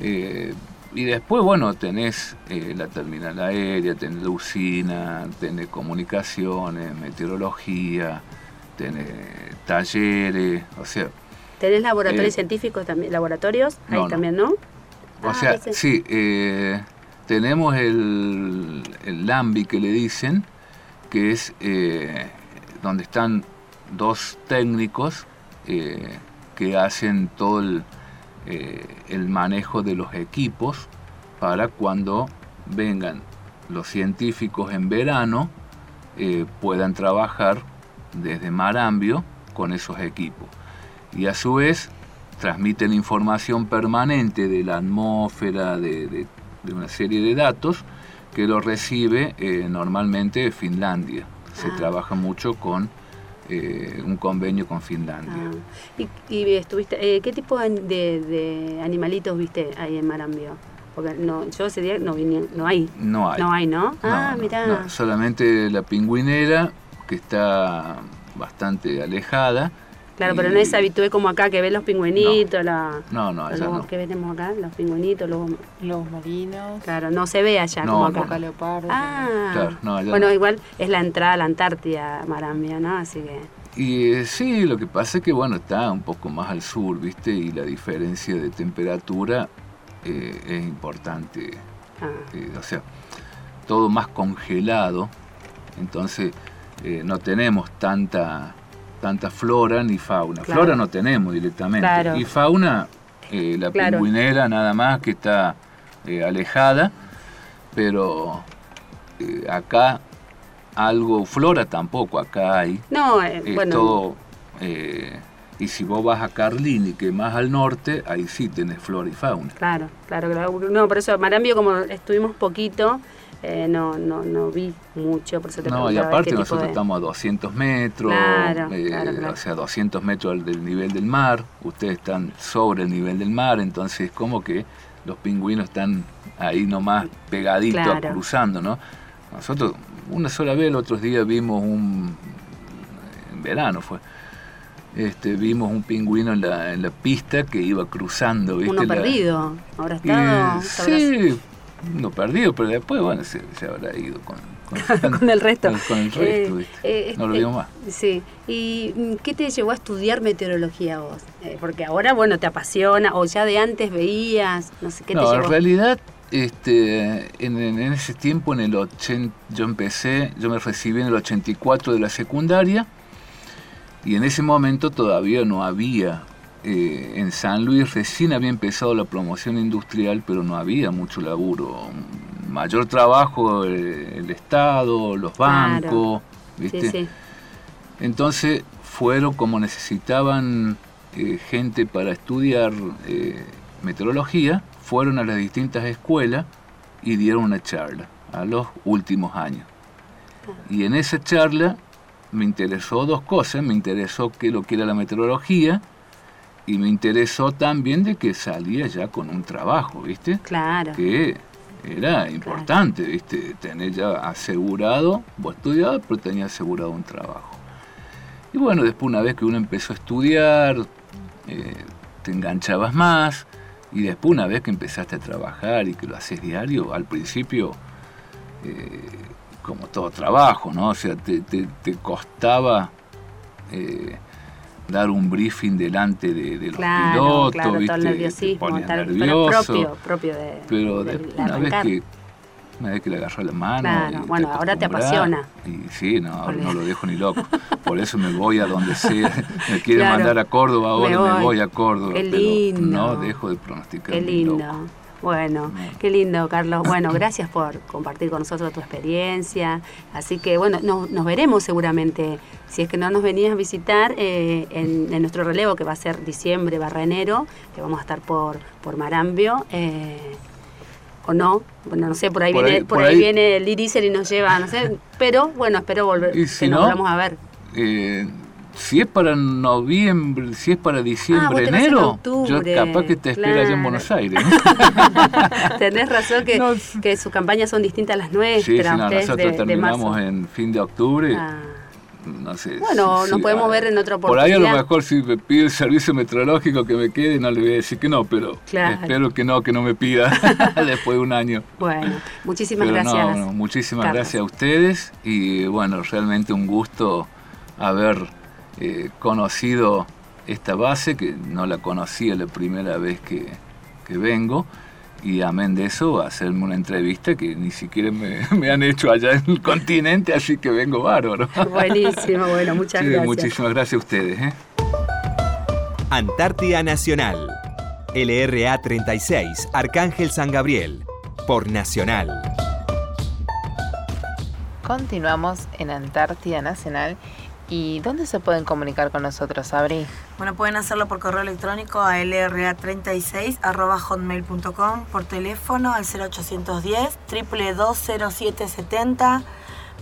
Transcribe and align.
eh, 0.00 0.54
y 0.94 1.04
después, 1.04 1.42
bueno, 1.42 1.74
tenés 1.74 2.36
eh, 2.48 2.74
la 2.76 2.86
terminal 2.88 3.38
aérea, 3.40 3.94
tenés 3.94 4.22
la 4.22 4.30
usina, 4.30 5.26
tenés 5.40 5.66
comunicaciones, 5.68 6.94
meteorología, 6.96 8.20
tenés 8.76 9.06
talleres, 9.66 10.62
o 10.80 10.84
sea... 10.84 11.08
¿Tenés 11.60 11.82
laboratorios 11.82 12.28
Eh, 12.28 12.32
científicos 12.32 12.86
también? 12.86 13.12
¿Laboratorios? 13.12 13.76
Ahí 13.88 13.96
no, 13.98 14.08
también, 14.08 14.36
¿no? 14.36 14.50
O 14.50 15.28
Ah, 15.30 15.34
sea, 15.34 15.54
ese. 15.54 15.72
sí, 15.72 16.04
tenemos 17.26 17.74
el, 17.76 18.82
el 19.04 19.26
LAMBI 19.26 19.64
que 19.64 19.80
le 19.80 19.88
dicen, 19.88 20.44
que 21.10 21.32
es 21.32 21.52
eh, 21.60 22.30
donde 22.82 23.02
están 23.04 23.44
dos 23.96 24.38
técnicos 24.48 25.26
eh, 25.66 26.18
que 26.56 26.76
hacen 26.76 27.28
todo 27.28 27.60
el, 27.60 27.82
eh, 28.46 28.84
el 29.08 29.28
manejo 29.28 29.82
de 29.82 29.94
los 29.94 30.14
equipos 30.14 30.88
para 31.40 31.68
cuando 31.68 32.28
vengan 32.66 33.22
los 33.68 33.86
científicos 33.86 34.72
en 34.72 34.88
verano 34.88 35.50
eh, 36.16 36.46
puedan 36.60 36.94
trabajar 36.94 37.58
desde 38.12 38.50
Marambio 38.50 39.24
con 39.54 39.72
esos 39.72 39.98
equipos. 40.00 40.48
Y 41.12 41.26
a 41.26 41.34
su 41.34 41.54
vez 41.54 41.90
transmiten 42.40 42.92
información 42.92 43.66
permanente 43.66 44.48
de 44.48 44.62
la 44.64 44.78
atmósfera, 44.78 45.76
de, 45.76 46.06
de- 46.06 46.26
una 46.72 46.88
serie 46.88 47.22
de 47.22 47.34
datos 47.34 47.82
que 48.34 48.46
lo 48.46 48.60
recibe 48.60 49.34
normalmente 49.70 50.50
Finlandia. 50.50 51.24
Se 51.60 51.68
Ah. 51.68 51.74
trabaja 51.76 52.14
mucho 52.14 52.54
con 52.54 52.88
eh, 53.50 54.02
un 54.04 54.16
convenio 54.16 54.66
con 54.66 54.80
Finlandia. 54.82 55.32
Ah. 55.32 55.98
¿Y, 55.98 56.08
y 56.34 56.54
estuviste, 56.54 56.96
eh, 57.16 57.20
qué 57.22 57.32
tipo 57.32 57.58
de, 57.58 57.68
de 57.70 58.80
animalitos 58.82 59.36
viste 59.38 59.70
ahí 59.78 59.96
en 59.96 60.06
Marambio? 60.06 60.50
Porque 60.94 61.14
no, 61.14 61.48
yo 61.48 61.66
ese 61.66 61.80
día 61.80 61.98
no 61.98 62.12
vine, 62.14 62.44
no 62.54 62.66
hay. 62.66 62.88
No 62.98 63.30
hay. 63.30 63.40
No 63.40 63.52
hay, 63.52 63.66
¿no? 63.66 63.96
ah, 64.02 64.30
No, 64.32 64.36
no, 64.36 64.42
mirá. 64.42 64.66
no, 64.66 64.88
solamente 64.90 65.70
la 65.70 65.82
pingüinera, 65.82 66.72
que 67.06 67.14
está 67.14 67.96
bastante 68.36 69.02
alejada. 69.02 69.72
Claro, 70.18 70.34
pero 70.36 70.50
no 70.50 70.58
es 70.58 70.74
habitué 70.74 71.08
como 71.08 71.30
acá 71.30 71.48
que 71.48 71.62
ven 71.62 71.72
los 71.72 71.82
pingüinitos, 71.84 72.62
la, 72.62 73.00
No, 73.10 73.32
no, 73.32 73.46
allá 73.46 73.64
los 73.64 73.72
no. 73.78 73.86
que 73.86 73.96
venimos 73.96 74.32
acá, 74.34 74.52
los 74.60 74.74
pingüinitos, 74.74 75.28
los, 75.30 75.50
Los 75.80 76.10
marinos, 76.10 76.82
claro, 76.84 77.10
no 77.10 77.26
se 77.26 77.42
ve 77.42 77.58
allá 77.58 77.84
No, 77.86 77.92
como 77.92 78.02
no. 78.04 78.06
acá. 78.10 78.20
boca 78.20 78.38
leopardo. 78.38 78.88
Ah, 78.90 79.50
Claro, 79.54 79.76
no, 79.82 79.96
allá 79.96 80.10
bueno, 80.10 80.26
no. 80.26 80.32
igual 80.34 80.60
es 80.78 80.88
la 80.90 81.00
entrada 81.00 81.32
a 81.32 81.36
la 81.38 81.44
Antártida, 81.46 82.24
Marambio, 82.28 82.78
¿no? 82.80 82.98
Así 82.98 83.20
que, 83.20 83.40
Y 83.80 84.12
eh, 84.12 84.26
sí, 84.26 84.66
lo 84.66 84.76
que 84.76 84.86
pasa 84.86 85.18
es 85.18 85.24
que 85.24 85.32
bueno, 85.32 85.56
está 85.56 85.90
un 85.90 86.02
poco 86.02 86.28
más 86.28 86.50
al 86.50 86.60
sur, 86.62 86.98
¿viste? 87.00 87.30
Y 87.30 87.52
la 87.52 87.62
diferencia 87.62 88.34
de 88.34 88.50
temperatura 88.50 89.48
eh, 90.04 90.40
es 90.46 90.64
importante. 90.64 91.50
ah, 92.02 92.06
eh, 92.34 92.50
o 92.58 92.62
sea, 92.62 92.82
todo 93.66 93.88
más 93.88 94.08
congelado. 94.08 95.08
Entonces 95.80 96.32
eh, 96.84 97.02
no 97.04 97.18
tenemos 97.18 97.70
tanta, 97.78 98.54
tanta 99.00 99.30
flora 99.30 99.82
ni 99.82 99.98
fauna. 99.98 100.42
Claro. 100.42 100.60
Flora 100.62 100.76
no 100.76 100.88
tenemos 100.88 101.32
directamente. 101.32 101.80
Claro. 101.86 102.16
Y 102.16 102.24
fauna, 102.24 102.86
eh, 103.30 103.56
la 103.58 103.70
Claro. 103.70 103.98
pingüinera 103.98 104.48
nada 104.48 104.74
más 104.74 105.00
que 105.00 105.12
está 105.12 105.54
eh, 106.06 106.24
alejada. 106.24 106.90
Pero 107.74 108.42
eh, 109.20 109.46
acá 109.50 110.00
algo, 110.74 111.24
flora 111.24 111.64
tampoco, 111.64 112.18
acá 112.18 112.58
hay. 112.60 112.80
no, 112.90 113.22
Es 113.22 113.54
bueno, 113.54 113.74
todo. 113.76 114.16
y 115.60 115.68
si 115.68 115.84
vos 115.84 116.02
vas 116.04 116.22
a 116.22 116.28
Carlini, 116.28 116.92
que 116.92 117.10
más 117.12 117.34
al 117.34 117.50
norte, 117.50 118.02
ahí 118.06 118.26
sí 118.28 118.48
tenés 118.48 118.78
flora 118.78 119.08
y 119.08 119.12
fauna. 119.12 119.52
Claro, 119.54 119.88
claro, 120.06 120.30
claro. 120.30 120.60
No, 120.70 120.86
por 120.88 120.98
eso 120.98 121.16
Marambio, 121.18 121.54
como 121.56 121.76
estuvimos 121.78 122.34
poquito, 122.36 123.00
eh, 123.42 123.66
no, 123.68 123.96
no, 123.98 124.22
no 124.22 124.50
vi 124.50 124.74
mucho, 124.96 125.40
por 125.40 125.50
eso 125.50 125.62
te 125.62 125.70
No, 125.70 125.90
y 125.90 125.96
aparte 125.98 126.32
nosotros 126.32 126.62
de- 126.62 126.68
estamos 126.68 126.96
a 126.96 127.00
200 127.00 127.54
metros, 127.54 128.12
Claro, 128.12 128.72
eh, 128.74 128.86
claro, 128.88 129.12
claro. 129.14 129.32
o 129.32 129.36
sea, 129.36 129.54
200 129.54 130.02
metros 130.02 130.44
del 130.44 130.64
nivel 130.64 130.90
del 130.92 131.04
mar, 131.06 131.44
ustedes 131.62 131.98
están 131.98 132.32
sobre 132.38 132.82
el 132.82 132.90
nivel 132.90 133.18
del 133.18 133.30
mar, 133.30 133.60
entonces 133.60 134.10
como 134.10 134.42
que 134.42 134.64
los 135.04 135.16
pingüinos 135.18 135.64
están 135.66 136.04
ahí 136.38 136.66
nomás 136.66 137.06
pegaditos, 137.30 138.00
cruzando, 138.10 138.60
¿no? 138.60 138.78
Nosotros 139.32 139.72
una 140.10 140.28
sola 140.28 140.54
vez, 140.54 140.68
el 140.68 140.76
otro 140.76 140.96
día 140.96 141.22
vimos 141.22 141.62
un, 141.62 142.16
en 143.32 143.42
verano 143.42 143.80
fue, 143.80 143.98
este, 144.96 145.34
vimos 145.36 145.70
un 145.70 145.82
pingüino 145.82 146.32
en 146.32 146.40
la, 146.40 146.72
en 146.72 146.82
la 146.82 146.90
pista 146.90 147.44
que 147.44 147.60
iba 147.60 147.86
cruzando, 147.86 148.56
¿viste? 148.56 148.70
Uno 148.72 148.82
La- 148.84 148.94
perdido. 148.94 149.54
Habrá 149.76 149.96
estado. 149.96 150.60
sí, 150.62 151.38
uno 151.94 152.10
perdido, 152.10 152.52
pero 152.54 152.68
después, 152.68 153.00
bueno, 153.00 153.24
se, 153.24 153.40
se 153.58 153.66
habrá 153.66 153.96
ido 153.96 154.20
con, 154.20 154.36
con, 154.68 155.10
con 155.18 155.30
el 155.30 155.40
resto. 155.40 155.70
con, 155.70 155.80
con 155.88 155.98
el 155.98 156.12
resto, 156.12 156.58
Eh, 156.60 156.66
eh, 156.82 157.14
no 157.16 157.26
lo 157.26 157.34
este, 157.34 157.38
vimos 157.46 157.56
más. 157.56 157.68
Sí. 157.94 158.22
¿Y 158.46 158.92
mm, 158.96 159.14
qué 159.22 159.34
te 159.34 159.48
llevó 159.50 159.70
a 159.70 159.74
estudiar 159.74 160.20
meteorología 160.20 160.98
vos? 161.00 161.22
Eh, 161.44 161.56
porque 161.60 161.84
ahora, 161.84 162.12
bueno, 162.14 162.38
te 162.38 162.46
apasiona, 162.46 163.14
o 163.14 163.24
ya 163.24 163.44
de 163.44 163.58
antes 163.58 163.90
veías, 163.90 164.72
no 164.80 164.90
sé 164.90 165.04
qué 165.04 165.14
te 165.14 165.20
No, 165.20 165.30
llevó. 165.32 165.44
en 165.44 165.50
realidad, 165.50 165.98
este, 166.30 167.28
en, 167.44 167.58
en- 167.58 167.78
en 167.80 167.92
ese 167.92 168.12
tiempo, 168.14 168.52
en 168.54 168.60
el 168.60 168.74
80, 168.74 169.34
yo 169.50 169.64
empecé, 169.64 170.32
yo 170.38 170.50
me 170.50 170.58
recibí 170.58 171.00
en 171.00 171.06
el 171.06 171.14
84 171.14 171.92
de 171.94 172.00
la 172.00 172.08
secundaria 172.10 172.86
y 174.04 174.14
en 174.16 174.24
ese 174.24 174.42
momento 174.42 174.90
todavía 174.90 175.44
no 175.44 175.64
había, 175.64 176.22
eh, 176.70 177.12
en 177.16 177.32
San 177.32 177.64
Luis 177.64 177.94
recién 177.94 178.32
había 178.34 178.50
empezado 178.50 178.94
la 178.94 179.04
promoción 179.04 179.56
industrial, 179.56 180.22
pero 180.26 180.42
no 180.42 180.56
había 180.56 180.90
mucho 180.90 181.20
laburo. 181.22 181.88
Mayor 182.50 182.84
trabajo 182.86 183.64
eh, 183.64 184.18
el 184.18 184.30
Estado, 184.30 185.16
los 185.16 185.32
Claro. 185.32 185.80
bancos, 185.82 186.22
¿viste? 186.58 186.90
Sí, 186.90 186.90
sí. 186.90 187.08
Entonces 188.00 188.64
fueron 188.82 189.32
como 189.34 189.58
necesitaban 189.60 190.76
eh, 191.16 191.38
gente 191.50 191.86
para 191.86 192.12
estudiar 192.12 192.72
eh, 193.06 193.42
meteorología, 193.82 194.62
fueron 194.82 195.18
a 195.18 195.24
las 195.24 195.36
distintas 195.36 195.84
escuelas 195.84 196.44
y 197.02 197.16
dieron 197.16 197.44
una 197.44 197.62
charla 197.62 198.08
a 198.32 198.44
los 198.44 198.66
últimos 198.84 199.34
años. 199.36 199.64
Y 200.68 200.84
en 200.84 200.94
esa 200.94 201.18
charla 201.22 201.76
me 202.30 202.44
interesó 202.44 203.06
dos 203.06 203.22
cosas, 203.22 203.62
me 203.62 203.72
interesó 203.74 204.30
que 204.30 204.50
lo 204.50 204.62
que 204.62 204.74
era 204.74 204.84
la 204.84 204.94
meteorología 204.94 205.80
y 206.68 206.78
me 206.78 206.88
interesó 206.88 207.50
también 207.52 208.02
de 208.04 208.16
que 208.16 208.34
salía 208.34 208.86
ya 208.86 209.08
con 209.08 209.30
un 209.30 209.42
trabajo, 209.42 210.02
¿viste? 210.02 210.38
Claro. 210.42 210.92
que 210.92 211.36
era 211.84 212.28
importante, 212.30 213.02
¿viste? 213.02 213.54
Tener 213.60 213.92
ya 213.92 214.10
asegurado, 214.12 215.22
vos 215.38 215.54
estudiabas, 215.56 216.00
pero 216.06 216.20
tenías 216.20 216.52
asegurado 216.52 216.90
un 216.90 217.02
trabajo. 217.04 217.56
Y 218.52 218.58
bueno, 218.58 218.82
después 218.82 219.08
una 219.08 219.20
vez 219.22 219.34
que 219.34 219.44
uno 219.44 219.56
empezó 219.56 219.92
a 219.92 219.96
estudiar, 219.96 220.76
eh, 221.46 221.74
te 222.22 222.32
enganchabas 222.32 222.92
más, 222.94 223.46
y 223.92 224.02
después 224.02 224.32
una 224.32 224.46
vez 224.46 224.60
que 224.60 224.70
empezaste 224.70 225.16
a 225.16 225.18
trabajar 225.18 225.88
y 225.88 225.94
que 225.94 226.06
lo 226.06 226.16
haces 226.16 226.42
diario, 226.42 226.92
al 226.92 227.04
principio, 227.04 227.72
eh, 228.64 229.00
como 229.62 229.86
todo 229.86 230.10
trabajo, 230.10 230.72
¿no? 230.72 230.88
O 230.90 230.94
sea, 230.94 231.16
te, 231.16 231.40
te- 231.40 231.68
te 231.82 231.94
costaba 231.94 232.90
eh, 233.72 234.16
dar 234.88 235.10
un 235.10 235.28
briefing 235.30 235.76
delante 235.76 236.32
de, 236.32 236.58
de 236.58 236.66
los 236.68 236.76
Claro, 236.76 237.12
pilotos, 237.12 237.52
claro, 237.52 237.70
todo 237.70 237.78
¿viste? 237.78 237.94
el 237.94 238.02
Te 238.02 238.08
nerviosismo, 238.08 238.58
ponías 238.58 238.86
tal, 238.88 239.06
pero 239.06 239.18
nervioso. 239.18 239.64
propio, 239.72 239.96
propio 240.04 240.34
de, 240.34 240.60
Pero 240.68 241.04
una 241.36 241.58
vez 241.58 241.74
que 241.82 242.02
una 242.80 242.90
vez 242.90 243.02
que 243.02 243.10
le 243.10 243.16
agarró 243.16 243.42
la 243.42 243.50
mano. 243.52 243.80
Claro, 243.80 244.24
bueno, 244.28 244.52
ahora 244.52 244.76
te 244.76 244.84
apasiona. 244.84 245.42
Y 245.66 245.88
sí, 245.90 246.20
no, 246.20 246.52
no 246.52 246.72
lo 246.72 246.84
dejo 246.84 247.08
ni 247.08 247.16
loco. 247.16 247.42
Por 247.82 247.98
eso 247.98 248.16
me 248.18 248.32
voy 248.32 248.60
a 248.60 248.66
donde 248.66 248.94
sea. 248.94 249.32
Me 249.68 249.80
quiere 249.80 250.04
mandar 250.08 250.38
a 250.38 250.44
Córdoba 250.44 250.90
ahora, 250.90 251.18
Me 251.18 251.38
me 251.38 251.44
voy. 251.44 251.58
a 251.60 251.66
Córdoba. 251.66 252.14
Qué 252.14 252.28
pero 252.30 252.36
lindo. 252.40 252.80
no 252.80 253.16
dejo 253.16 253.50
de 253.50 253.56
pronosticar. 253.56 254.14
Qué 254.14 254.20
ni 254.20 254.26
lindo. 254.44 254.58
loco. 254.58 254.78
Bueno, 255.20 255.68
No. 255.74 255.98
qué 255.98 256.10
lindo, 256.10 256.48
Carlos. 256.48 256.82
Bueno, 256.86 257.12
gracias 257.12 257.48
por 257.48 257.80
compartir 257.80 258.30
con 258.30 258.38
nosotros 258.40 258.72
tu 258.72 258.80
experiencia. 258.80 259.80
Así 260.12 260.38
que, 260.38 260.58
bueno, 260.58 260.78
no- 260.82 261.06
nos 261.10 261.24
veremos 261.24 261.64
seguramente. 261.64 262.38
Si 262.68 262.82
es 262.82 262.88
que 262.88 262.96
no 262.98 263.10
nos 263.10 263.22
venías 263.22 263.50
a 263.52 263.56
visitar 263.56 264.14
eh, 264.16 264.66
en, 264.70 265.12
en 265.12 265.20
nuestro 265.22 265.42
relevo, 265.42 265.74
que 265.74 265.82
va 265.84 265.92
a 265.92 265.96
ser 265.96 266.24
diciembre 266.24 266.78
barra 266.78 267.02
enero, 267.02 267.46
que 267.74 267.80
vamos 267.80 267.98
a 267.98 268.02
estar 268.02 268.20
por, 268.20 268.58
por 268.82 268.96
Marambio. 268.96 269.66
eh, 269.72 270.16
o 271.26 271.34
no, 271.34 271.62
bueno, 271.84 272.08
no 272.08 272.14
sé, 272.14 272.30
por 272.30 272.42
ahí, 272.42 272.54
Por 272.54 272.64
viene, 272.64 272.78
ahí- 272.78 272.84
por 272.84 273.02
ahí, 273.02 273.12
ahí- 273.14 273.18
viene 273.18 273.56
el 273.58 273.68
Irisel 273.68 274.04
y 274.06 274.08
nos 274.10 274.30
lleva, 274.30 274.58
no 274.58 274.66
sé, 274.66 274.96
pero 275.18 275.48
bueno, 275.48 275.76
espero 275.76 276.06
volver, 276.06 276.34
Y 276.34 276.42
que 276.42 276.46
si 276.46 276.68
nos 276.68 276.80
no, 276.80 276.86
volvamos 276.86 277.10
a 277.10 277.16
ver. 277.16 277.36
Eh, 277.74 278.26
si 278.78 279.00
es 279.00 279.06
para 279.06 279.36
noviembre, 279.36 280.54
si 280.54 280.72
es 280.72 280.76
para 280.78 280.98
Ah, 280.98 281.02
diciembre, 281.02 281.68
en 281.68 281.74
enero, 281.74 282.10
octubre, 282.12 282.48
yo 282.74 282.86
capaz 282.86 283.02
que 283.04 283.16
te 283.16 283.30
espero 283.32 283.48
allá 283.52 283.60
en 283.62 283.66
claro. 283.66 283.82
Buenos 283.82 284.10
Aires. 284.10 284.42
Tenés 285.78 286.08
razón 286.08 286.44
que, 286.44 286.58
No, 286.58 286.74
sí. 286.74 287.00
que 287.00 287.16
sus 287.16 287.32
campañas 287.32 287.70
son 287.70 287.82
distintas 287.82 288.14
a 288.14 288.18
las 288.18 288.32
nuestras. 288.32 288.64
sí, 288.64 288.78
no, 288.82 289.08
nosotros 289.10 289.36
de- 289.36 289.52
terminamos 289.52 290.18
en 290.18 290.48
fin 290.48 290.72
de 290.72 290.80
octubre. 290.80 291.36
Ah, 291.36 291.58
no 292.26 292.54
sé. 292.58 292.76
Bueno, 292.78 293.26
nos 293.26 293.40
podemos 293.40 293.64
ah, 293.64 293.68
ver 293.68 293.84
en 293.86 293.96
otra 293.96 294.18
Por 294.18 294.38
ahí 294.38 294.52
a 294.52 294.58
lo 294.58 294.64
oportunidad. 294.66 294.82
mejor 294.82 295.02
si 295.02 295.22
me 295.22 295.38
pide 295.38 295.62
el 295.64 295.70
servicio 295.70 296.12
meteorológico 296.12 296.84
que 296.84 296.94
me 296.94 297.10
quede, 297.10 297.38
no 297.38 297.50
le 297.50 297.60
voy 297.60 297.70
a 297.72 297.74
decir 297.76 297.98
que 297.98 298.08
no, 298.08 298.24
pero 298.24 298.58
Claro. 298.68 298.98
espero 299.00 299.30
que 299.32 299.44
no, 299.44 299.62
que 299.62 299.72
no 299.72 299.80
me 299.82 299.94
pida 299.94 300.30
después 300.76 301.16
de 301.16 301.22
un 301.22 301.32
año. 301.32 301.62
Bueno, 301.78 302.16
muchísimas 302.44 302.88
Pero 302.88 303.02
no, 303.02 303.12
gracias. 303.14 303.36
no, 303.38 303.52
muchísimas 303.52 304.04
Carlos. 304.06 304.16
gracias 304.22 304.40
a 304.40 304.44
ustedes 304.44 305.12
y 305.24 305.66
bueno, 305.66 306.02
realmente 306.02 306.52
un 306.52 306.66
gusto 306.66 307.26
haber 307.78 308.18
eh, 308.80 309.10
conocido 309.18 310.06
esta 310.46 310.74
base, 310.74 311.16
que 311.16 311.32
no 311.32 311.66
la 311.66 311.78
conocía 311.78 312.34
la 312.34 312.46
primera 312.46 312.96
vez 312.98 313.20
que, 313.20 313.46
que 314.06 314.16
vengo, 314.18 314.66
y 315.22 315.42
amén 315.42 315.74
de 315.74 315.84
eso, 315.86 316.20
hacerme 316.22 316.64
una 316.64 316.74
entrevista 316.76 317.34
que 317.34 317.54
ni 317.56 317.70
siquiera 317.70 318.10
me, 318.12 318.46
me 318.56 318.70
han 318.70 318.82
hecho 318.82 319.10
allá 319.10 319.32
en 319.32 319.44
el 319.48 319.60
continente, 319.62 320.32
así 320.32 320.56
que 320.58 320.70
vengo 320.70 321.02
bárbaro. 321.02 321.48
Buenísimo, 321.70 322.46
bueno, 322.48 322.74
muchas 322.74 323.00
Sí, 323.02 323.08
gracias. 323.08 323.26
muchísimas 323.26 323.72
gracias 323.74 323.94
a 323.94 323.98
ustedes. 323.98 324.40
¿eh? 324.40 324.52
Antártida 326.10 326.82
Nacional. 326.82 327.50
LRA 328.14 328.80
36, 328.80 329.68
Arcángel 329.74 330.30
San 330.30 330.50
Gabriel. 330.50 331.04
Por 331.46 331.70
Nacional. 331.70 332.30
Continuamos 334.86 335.68
en 335.78 335.90
Antártida 335.90 336.62
Nacional. 336.62 337.16
¿Y 337.70 338.00
dónde 338.00 338.26
se 338.26 338.40
pueden 338.40 338.64
comunicar 338.64 339.10
con 339.10 339.22
nosotros, 339.22 339.74
Abri? 339.74 340.06
Bueno, 340.38 340.54
pueden 340.54 340.76
hacerlo 340.76 341.06
por 341.06 341.18
correo 341.18 341.42
electrónico 341.42 342.00
a 342.00 342.16
lra36.hotmail.com, 342.16 345.04
por 345.04 345.24
teléfono 345.24 345.92
al 345.92 346.04
0810 346.04 347.18
2220770, 347.28 349.42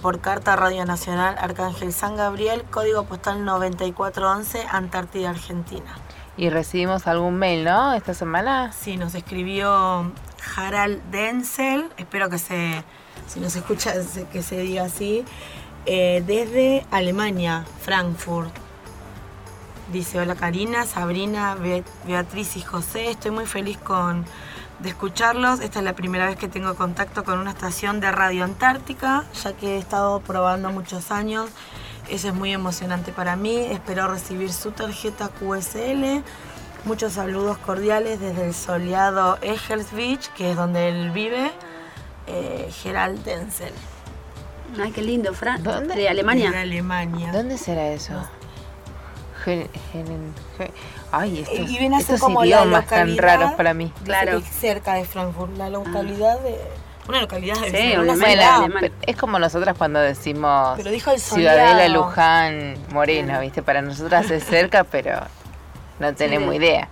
por 0.00 0.20
carta 0.20 0.54
Radio 0.54 0.84
Nacional 0.84 1.34
Arcángel 1.38 1.92
San 1.92 2.14
Gabriel, 2.14 2.62
código 2.70 3.06
postal 3.06 3.44
9411, 3.44 4.64
Antártida, 4.70 5.30
Argentina. 5.30 5.92
Y 6.36 6.50
recibimos 6.50 7.08
algún 7.08 7.36
mail, 7.36 7.64
¿no? 7.64 7.94
Esta 7.94 8.14
semana. 8.14 8.70
Sí, 8.72 8.96
nos 8.96 9.16
escribió 9.16 10.12
Harald 10.56 11.02
Denzel, 11.10 11.90
espero 11.96 12.30
que 12.30 12.38
se, 12.38 12.84
si 13.26 13.40
nos 13.40 13.56
escucha, 13.56 13.92
que 14.30 14.42
se 14.42 14.58
diga 14.58 14.84
así, 14.84 15.24
eh, 15.87 16.22
desde 16.26 16.87
Alemania, 16.91 17.64
Frankfurt. 17.80 18.53
Dice, 19.93 20.18
hola 20.20 20.34
Karina, 20.34 20.84
Sabrina, 20.84 21.55
Be- 21.55 21.84
Beatriz 22.07 22.57
y 22.57 22.62
José, 22.62 23.11
estoy 23.11 23.30
muy 23.30 23.47
feliz 23.47 23.78
con, 23.78 24.24
de 24.80 24.89
escucharlos. 24.89 25.61
Esta 25.61 25.78
es 25.78 25.84
la 25.84 25.95
primera 25.95 26.26
vez 26.26 26.37
que 26.37 26.49
tengo 26.49 26.74
contacto 26.74 27.22
con 27.22 27.39
una 27.39 27.51
estación 27.51 28.01
de 28.01 28.11
Radio 28.11 28.43
Antártica, 28.45 29.24
ya 29.45 29.53
que 29.53 29.76
he 29.76 29.78
estado 29.78 30.20
probando 30.20 30.70
muchos 30.70 31.11
años. 31.12 31.51
Eso 32.09 32.28
es 32.28 32.34
muy 32.34 32.53
emocionante 32.53 33.12
para 33.12 33.37
mí. 33.37 33.57
Espero 33.57 34.09
recibir 34.09 34.53
su 34.53 34.72
tarjeta 34.72 35.28
QSL. 35.28 36.22
Muchos 36.84 37.12
saludos 37.14 37.59
cordiales 37.59 38.20
desde 38.20 38.47
el 38.47 38.55
soleado 38.55 39.39
Egels 39.43 39.93
Beach, 39.93 40.28
que 40.37 40.51
es 40.51 40.57
donde 40.57 40.89
él 40.89 41.11
vive, 41.11 41.51
eh, 42.28 42.70
Gerald 42.82 43.22
Denzel. 43.24 43.72
Ay, 44.80 44.92
qué 44.92 45.02
lindo, 45.02 45.32
Fran. 45.34 45.62
¿Dónde? 45.62 45.94
De 45.94 46.08
Alemania. 46.08 46.50
De 46.50 46.58
Alemania. 46.58 47.32
¿Dónde 47.32 47.56
será 47.58 47.88
eso? 47.88 48.12
Gen- 49.44 49.68
gen- 49.92 50.34
gen- 50.58 50.70
Ay, 51.12 51.40
estos, 51.40 51.58
Eh, 51.58 51.66
y 51.68 51.78
viene 51.78 51.96
a 51.96 52.00
ser 52.00 52.16
estos 52.16 52.20
como 52.20 52.40
la 52.40 52.46
idiomas 52.46 52.86
tan 52.86 53.16
raros 53.16 53.52
para 53.52 53.72
mí. 53.74 53.92
Claro. 54.04 54.40
Cerca 54.40 54.94
de 54.94 55.04
Frankfurt, 55.04 55.56
la 55.56 55.70
localidad 55.70 56.40
de. 56.40 56.58
Una 57.08 57.20
localidad 57.20 57.54
de 57.60 57.70
Sí, 57.70 57.96
una 57.96 58.16
ciudad. 58.16 58.66
es 59.02 59.16
como 59.16 59.38
nosotras 59.38 59.76
cuando 59.78 60.00
decimos 60.00 60.72
Pero 60.76 60.90
dijo 60.90 61.12
el 61.12 61.20
Ciudadela. 61.20 61.86
Luján, 61.88 62.74
Moreno, 62.92 63.38
¿viste? 63.40 63.62
Para 63.62 63.80
nosotras 63.82 64.28
es 64.32 64.42
cerca, 64.44 64.82
pero 64.82 65.20
no 66.00 66.12
tenemos 66.14 66.50
de- 66.50 66.56
idea. 66.56 66.88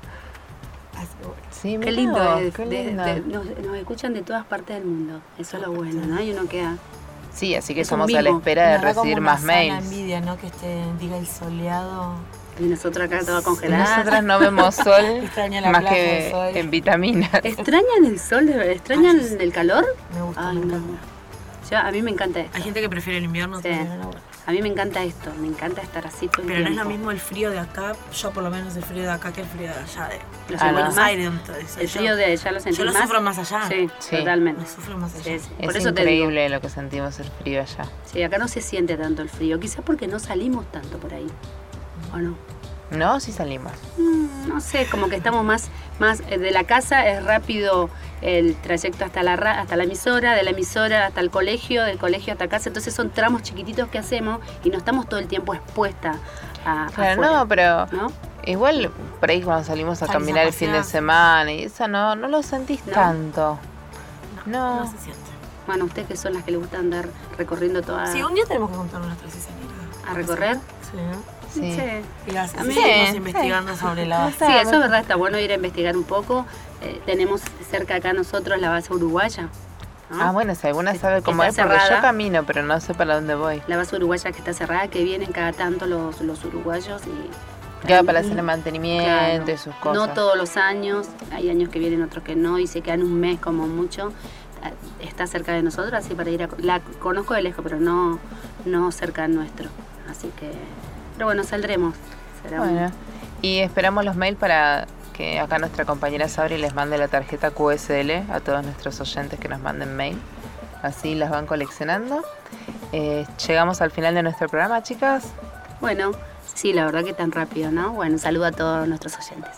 Sí, 1.50 1.78
Qué 1.82 1.90
lindo, 1.92 2.38
es, 2.38 2.54
qué 2.54 2.66
de- 2.66 2.84
lindo. 2.84 3.02
de- 3.04 3.20
nos, 3.22 3.46
nos 3.46 3.76
escuchan 3.76 4.12
de 4.14 4.22
todas 4.22 4.44
partes 4.44 4.76
del 4.76 4.84
mundo. 4.84 5.20
Eso 5.38 5.56
es 5.56 5.62
lo 5.64 5.72
bueno, 5.72 6.04
¿no? 6.06 6.20
Y 6.22 6.30
uno 6.32 6.46
queda. 6.46 6.76
Sí, 7.34 7.54
así 7.54 7.74
que 7.74 7.80
es 7.80 7.86
estamos 7.88 8.12
a 8.14 8.22
la 8.22 8.30
espera 8.30 8.62
de 8.70 8.78
Me 8.78 8.84
da 8.84 8.94
como 8.94 9.02
recibir 9.02 9.18
una 9.18 9.32
más 9.32 9.42
mails. 9.42 9.84
envidia, 9.84 10.20
¿no? 10.20 10.36
Que 10.38 10.46
este, 10.46 10.82
diga 11.00 11.16
el 11.18 11.26
soleado. 11.26 12.14
Y 12.60 12.62
nosotros 12.64 13.06
acá 13.06 13.24
todo 13.26 13.42
congelado. 13.42 13.82
Nosotras 13.82 14.22
no 14.22 14.38
vemos 14.38 14.74
sol 14.84 15.28
la 15.60 15.70
más 15.70 15.80
plaza, 15.80 15.94
que 15.96 16.28
sol. 16.30 16.56
en 16.56 16.70
vitaminas. 16.70 17.30
¿Extrañan 17.42 18.04
el 18.06 18.20
sol? 18.20 18.48
¿Extrañan 18.48 19.18
Ay, 19.20 19.36
el 19.40 19.52
calor? 19.52 19.84
Me 20.14 20.22
gusta, 20.22 20.48
Ay, 20.50 20.56
no. 20.58 20.80
Yo, 21.70 21.78
a 21.78 21.90
mí 21.90 22.02
me 22.02 22.12
encanta 22.12 22.40
esto. 22.40 22.56
Hay 22.56 22.62
gente 22.62 22.80
que 22.80 22.88
prefiere 22.88 23.18
el 23.18 23.24
invierno 23.24 23.56
Sí. 23.56 23.64
también. 23.64 23.88
A 24.46 24.52
mí 24.52 24.60
me 24.60 24.68
encanta 24.68 25.02
esto. 25.02 25.32
Me 25.40 25.46
encanta 25.46 25.80
estar 25.80 26.06
así 26.06 26.28
todo 26.28 26.42
el 26.42 26.48
Pero 26.48 26.60
no 26.64 26.68
es 26.68 26.76
lo 26.76 26.84
mismo 26.84 27.10
el 27.10 27.18
frío 27.18 27.50
de 27.50 27.58
acá, 27.58 27.94
yo 28.12 28.30
por 28.30 28.42
lo 28.42 28.50
menos 28.50 28.76
el 28.76 28.82
frío 28.82 29.02
de 29.04 29.10
acá 29.10 29.32
que 29.32 29.40
el 29.40 29.46
frío 29.46 29.68
de 29.68 29.74
allá 29.74 30.08
de, 30.08 30.56
Ah, 30.58 30.70
Buenos. 30.72 30.98
Aires. 30.98 31.30
El 31.78 31.86
yo. 31.86 31.98
frío 31.98 32.16
de 32.16 32.24
allá 32.26 32.52
lo 32.52 32.60
sentís 32.60 32.78
Yo 32.78 32.84
lo 32.84 32.92
más. 32.92 33.02
sufro 33.02 33.20
más 33.22 33.38
allá. 33.38 33.68
Sí, 33.68 33.88
Sí. 33.98 34.16
totalmente. 34.18 34.60
Lo 34.62 34.68
sufro 34.68 34.98
más 34.98 35.14
allá. 35.14 35.24
Sí, 35.24 35.38
sí. 35.38 35.48
Es 35.58 35.64
Por 35.66 35.76
eso 35.76 35.94
te 35.94 36.02
digo. 36.04 36.24
increíble 36.24 36.48
lo 36.50 36.60
que 36.60 36.68
sentimos 36.68 37.18
el 37.20 37.26
frío 37.40 37.62
allá. 37.62 37.88
Sí, 38.04 38.22
acá 38.22 38.36
no 38.36 38.46
se 38.48 38.60
siente 38.60 38.96
tanto 38.98 39.22
el 39.22 39.30
frío. 39.30 39.58
Quizás 39.58 39.82
porque 39.84 40.06
no 40.08 40.18
salimos 40.18 40.70
tanto 40.70 40.98
por 40.98 41.14
ahí. 41.14 41.26
¿O 42.12 42.18
no? 42.18 42.36
No, 42.90 43.18
sí 43.20 43.32
salimos. 43.32 43.72
Mm, 43.98 44.48
No 44.48 44.60
sé, 44.60 44.86
como 44.90 45.08
que 45.08 45.16
estamos 45.16 45.42
más, 45.44 45.68
más 45.98 46.20
eh, 46.28 46.38
de 46.38 46.50
la 46.50 46.64
casa 46.64 47.06
es 47.08 47.24
rápido 47.24 47.88
el 48.20 48.54
trayecto 48.56 49.04
hasta 49.04 49.22
la 49.22 49.36
ra- 49.36 49.60
hasta 49.60 49.74
la 49.76 49.84
emisora, 49.84 50.34
de 50.34 50.42
la 50.44 50.50
emisora 50.50 51.06
hasta 51.06 51.20
el 51.20 51.30
colegio, 51.30 51.82
del 51.82 51.98
colegio 51.98 52.32
hasta 52.34 52.46
casa, 52.48 52.68
entonces 52.68 52.94
son 52.94 53.10
tramos 53.10 53.42
chiquititos 53.42 53.88
que 53.88 53.98
hacemos 53.98 54.40
y 54.62 54.70
no 54.70 54.78
estamos 54.78 55.08
todo 55.08 55.18
el 55.18 55.26
tiempo 55.28 55.54
expuesta 55.54 56.18
a 56.64 56.86
Claro, 56.94 57.12
afuera, 57.22 57.32
no, 57.38 57.48
pero 57.48 57.86
¿no? 57.92 58.12
igual 58.46 58.90
por 59.18 59.30
ahí 59.30 59.42
cuando 59.42 59.64
salimos 59.64 60.02
a 60.02 60.06
Salís 60.06 60.10
a 60.10 60.18
caminar 60.20 60.46
el 60.46 60.52
fin 60.52 60.72
de 60.72 60.84
semana 60.84 61.50
y 61.52 61.64
eso 61.64 61.88
no, 61.88 62.14
no 62.16 62.28
lo 62.28 62.42
sentís 62.42 62.84
¿No? 62.86 62.92
tanto. 62.92 63.58
No. 64.46 64.80
No 64.84 64.90
se 64.90 64.98
siente. 64.98 65.20
Bueno, 65.66 65.86
ustedes 65.86 66.06
que 66.08 66.16
son 66.16 66.34
las 66.34 66.44
que 66.44 66.50
les 66.50 66.60
gusta 66.60 66.78
andar 66.78 67.08
recorriendo 67.38 67.80
toda 67.82 68.06
Sí, 68.12 68.22
un 68.22 68.34
día 68.34 68.44
tenemos 68.46 68.70
que 68.70 68.76
nuestra 68.76 69.30
cizañera. 69.30 69.72
a 70.08 70.14
recorrer. 70.14 70.56
Sí, 70.82 70.98
¿no? 71.56 71.74
Sí. 71.74 71.80
Y 72.32 72.36
así 72.36 72.56
seguimos 72.56 72.74
Sí, 73.10 73.16
investigando 73.16 73.76
sobre 73.76 74.06
la 74.06 74.18
base. 74.26 74.46
Sí, 74.46 74.52
eso 74.60 74.72
es 74.74 74.80
verdad, 74.80 75.00
está 75.00 75.16
bueno 75.16 75.38
ir 75.38 75.50
a 75.52 75.54
investigar 75.54 75.96
un 75.96 76.04
poco. 76.04 76.46
Eh, 76.82 77.00
tenemos 77.06 77.40
cerca 77.70 77.96
acá 77.96 78.12
nosotros 78.12 78.60
la 78.60 78.70
base 78.70 78.92
uruguaya. 78.92 79.48
¿no? 80.10 80.22
Ah, 80.22 80.32
bueno, 80.32 80.54
si 80.54 80.66
alguna 80.66 80.92
Sí, 80.92 80.98
sabe 80.98 81.22
cómo 81.22 81.42
es, 81.42 81.50
está 81.50 81.62
porque 81.62 81.78
yo 81.78 81.82
cerrada. 81.84 82.02
camino, 82.02 82.44
pero 82.44 82.62
no 82.62 82.78
sé 82.80 82.94
para 82.94 83.14
dónde 83.14 83.34
voy. 83.34 83.62
La 83.66 83.76
base 83.76 83.96
uruguaya 83.96 84.30
que 84.32 84.38
está 84.38 84.52
cerrada, 84.52 84.88
que 84.88 85.02
vienen 85.02 85.32
cada 85.32 85.52
tanto 85.52 85.86
los, 85.86 86.20
los 86.20 86.44
uruguayos 86.44 87.02
y... 87.06 87.86
Queda 87.86 88.02
para 88.02 88.20
hacer 88.20 88.32
el 88.38 88.42
mantenimiento 88.42 89.04
Claro. 89.04 89.52
y 89.52 89.56
sus 89.58 89.74
cosas. 89.74 89.94
No 90.08 90.14
todos 90.14 90.36
los 90.38 90.56
años, 90.56 91.06
hay 91.32 91.50
años 91.50 91.68
que 91.68 91.78
vienen, 91.78 92.02
otros 92.02 92.24
que 92.24 92.34
no, 92.34 92.58
y 92.58 92.66
se 92.66 92.80
quedan 92.80 93.02
un 93.02 93.20
mes 93.20 93.38
como 93.40 93.66
mucho. 93.66 94.10
Ah, 94.62 94.70
Está 95.00 95.26
cerca 95.26 95.52
de 95.52 95.62
nosotros, 95.62 95.92
así 95.92 96.14
para 96.14 96.30
ir 96.30 96.44
a... 96.44 96.48
La 96.58 96.80
conozco 97.00 97.34
de 97.34 97.42
lejos, 97.42 97.62
pero 97.62 97.78
no, 97.80 98.18
no 98.64 98.90
cerca 98.90 99.28
nuestro. 99.28 99.68
Así 100.10 100.30
que... 100.40 100.50
Pero 101.14 101.26
bueno, 101.26 101.44
saldremos. 101.44 101.94
Será 102.42 102.60
un- 102.62 102.68
Bueno, 102.74 102.90
y 103.42 103.58
esperamos 103.58 104.04
los 104.04 104.16
mails 104.16 104.38
para 104.38 104.86
que 105.12 105.38
acá 105.38 105.58
nuestra 105.58 105.84
compañera 105.84 106.28
Sabri 106.28 106.58
les 106.58 106.74
mande 106.74 106.98
la 106.98 107.08
tarjeta 107.08 107.50
QSL 107.50 108.24
a 108.32 108.40
todos 108.40 108.64
nuestros 108.64 109.00
oyentes 109.00 109.38
que 109.38 109.48
nos 109.48 109.60
manden 109.60 109.94
mail. 109.96 110.18
Así 110.82 111.14
las 111.14 111.30
van 111.30 111.46
coleccionando. 111.46 112.22
Eh, 112.92 113.24
llegamos 113.46 113.80
al 113.80 113.90
final 113.90 114.14
de 114.14 114.22
nuestro 114.22 114.48
programa, 114.48 114.82
chicas. 114.82 115.24
Bueno, 115.80 116.10
sí, 116.52 116.72
la 116.72 116.84
verdad 116.84 117.04
que 117.04 117.12
tan 117.14 117.32
rápido, 117.32 117.70
¿no? 117.70 117.92
Bueno, 117.92 118.18
saludo 118.18 118.46
a 118.46 118.52
todos 118.52 118.86
nuestros 118.88 119.14
oyentes. 119.16 119.52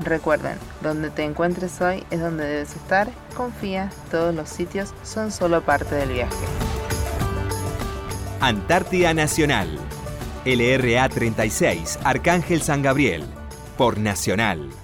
Recuerden, 0.00 0.56
donde 0.80 1.10
te 1.10 1.22
encuentres 1.24 1.80
hoy 1.80 2.04
es 2.10 2.20
donde 2.20 2.44
debes 2.44 2.74
estar. 2.74 3.08
Confía, 3.36 3.90
todos 4.10 4.34
los 4.34 4.48
sitios 4.48 4.94
son 5.04 5.30
solo 5.30 5.60
parte 5.62 5.94
del 5.94 6.08
viaje. 6.10 6.34
Antártida 8.40 9.14
Nacional. 9.14 9.78
LRA 10.44 11.08
36, 11.08 12.00
Arcángel 12.02 12.62
San 12.62 12.82
Gabriel. 12.82 13.24
Por 13.78 13.98
Nacional. 13.98 14.81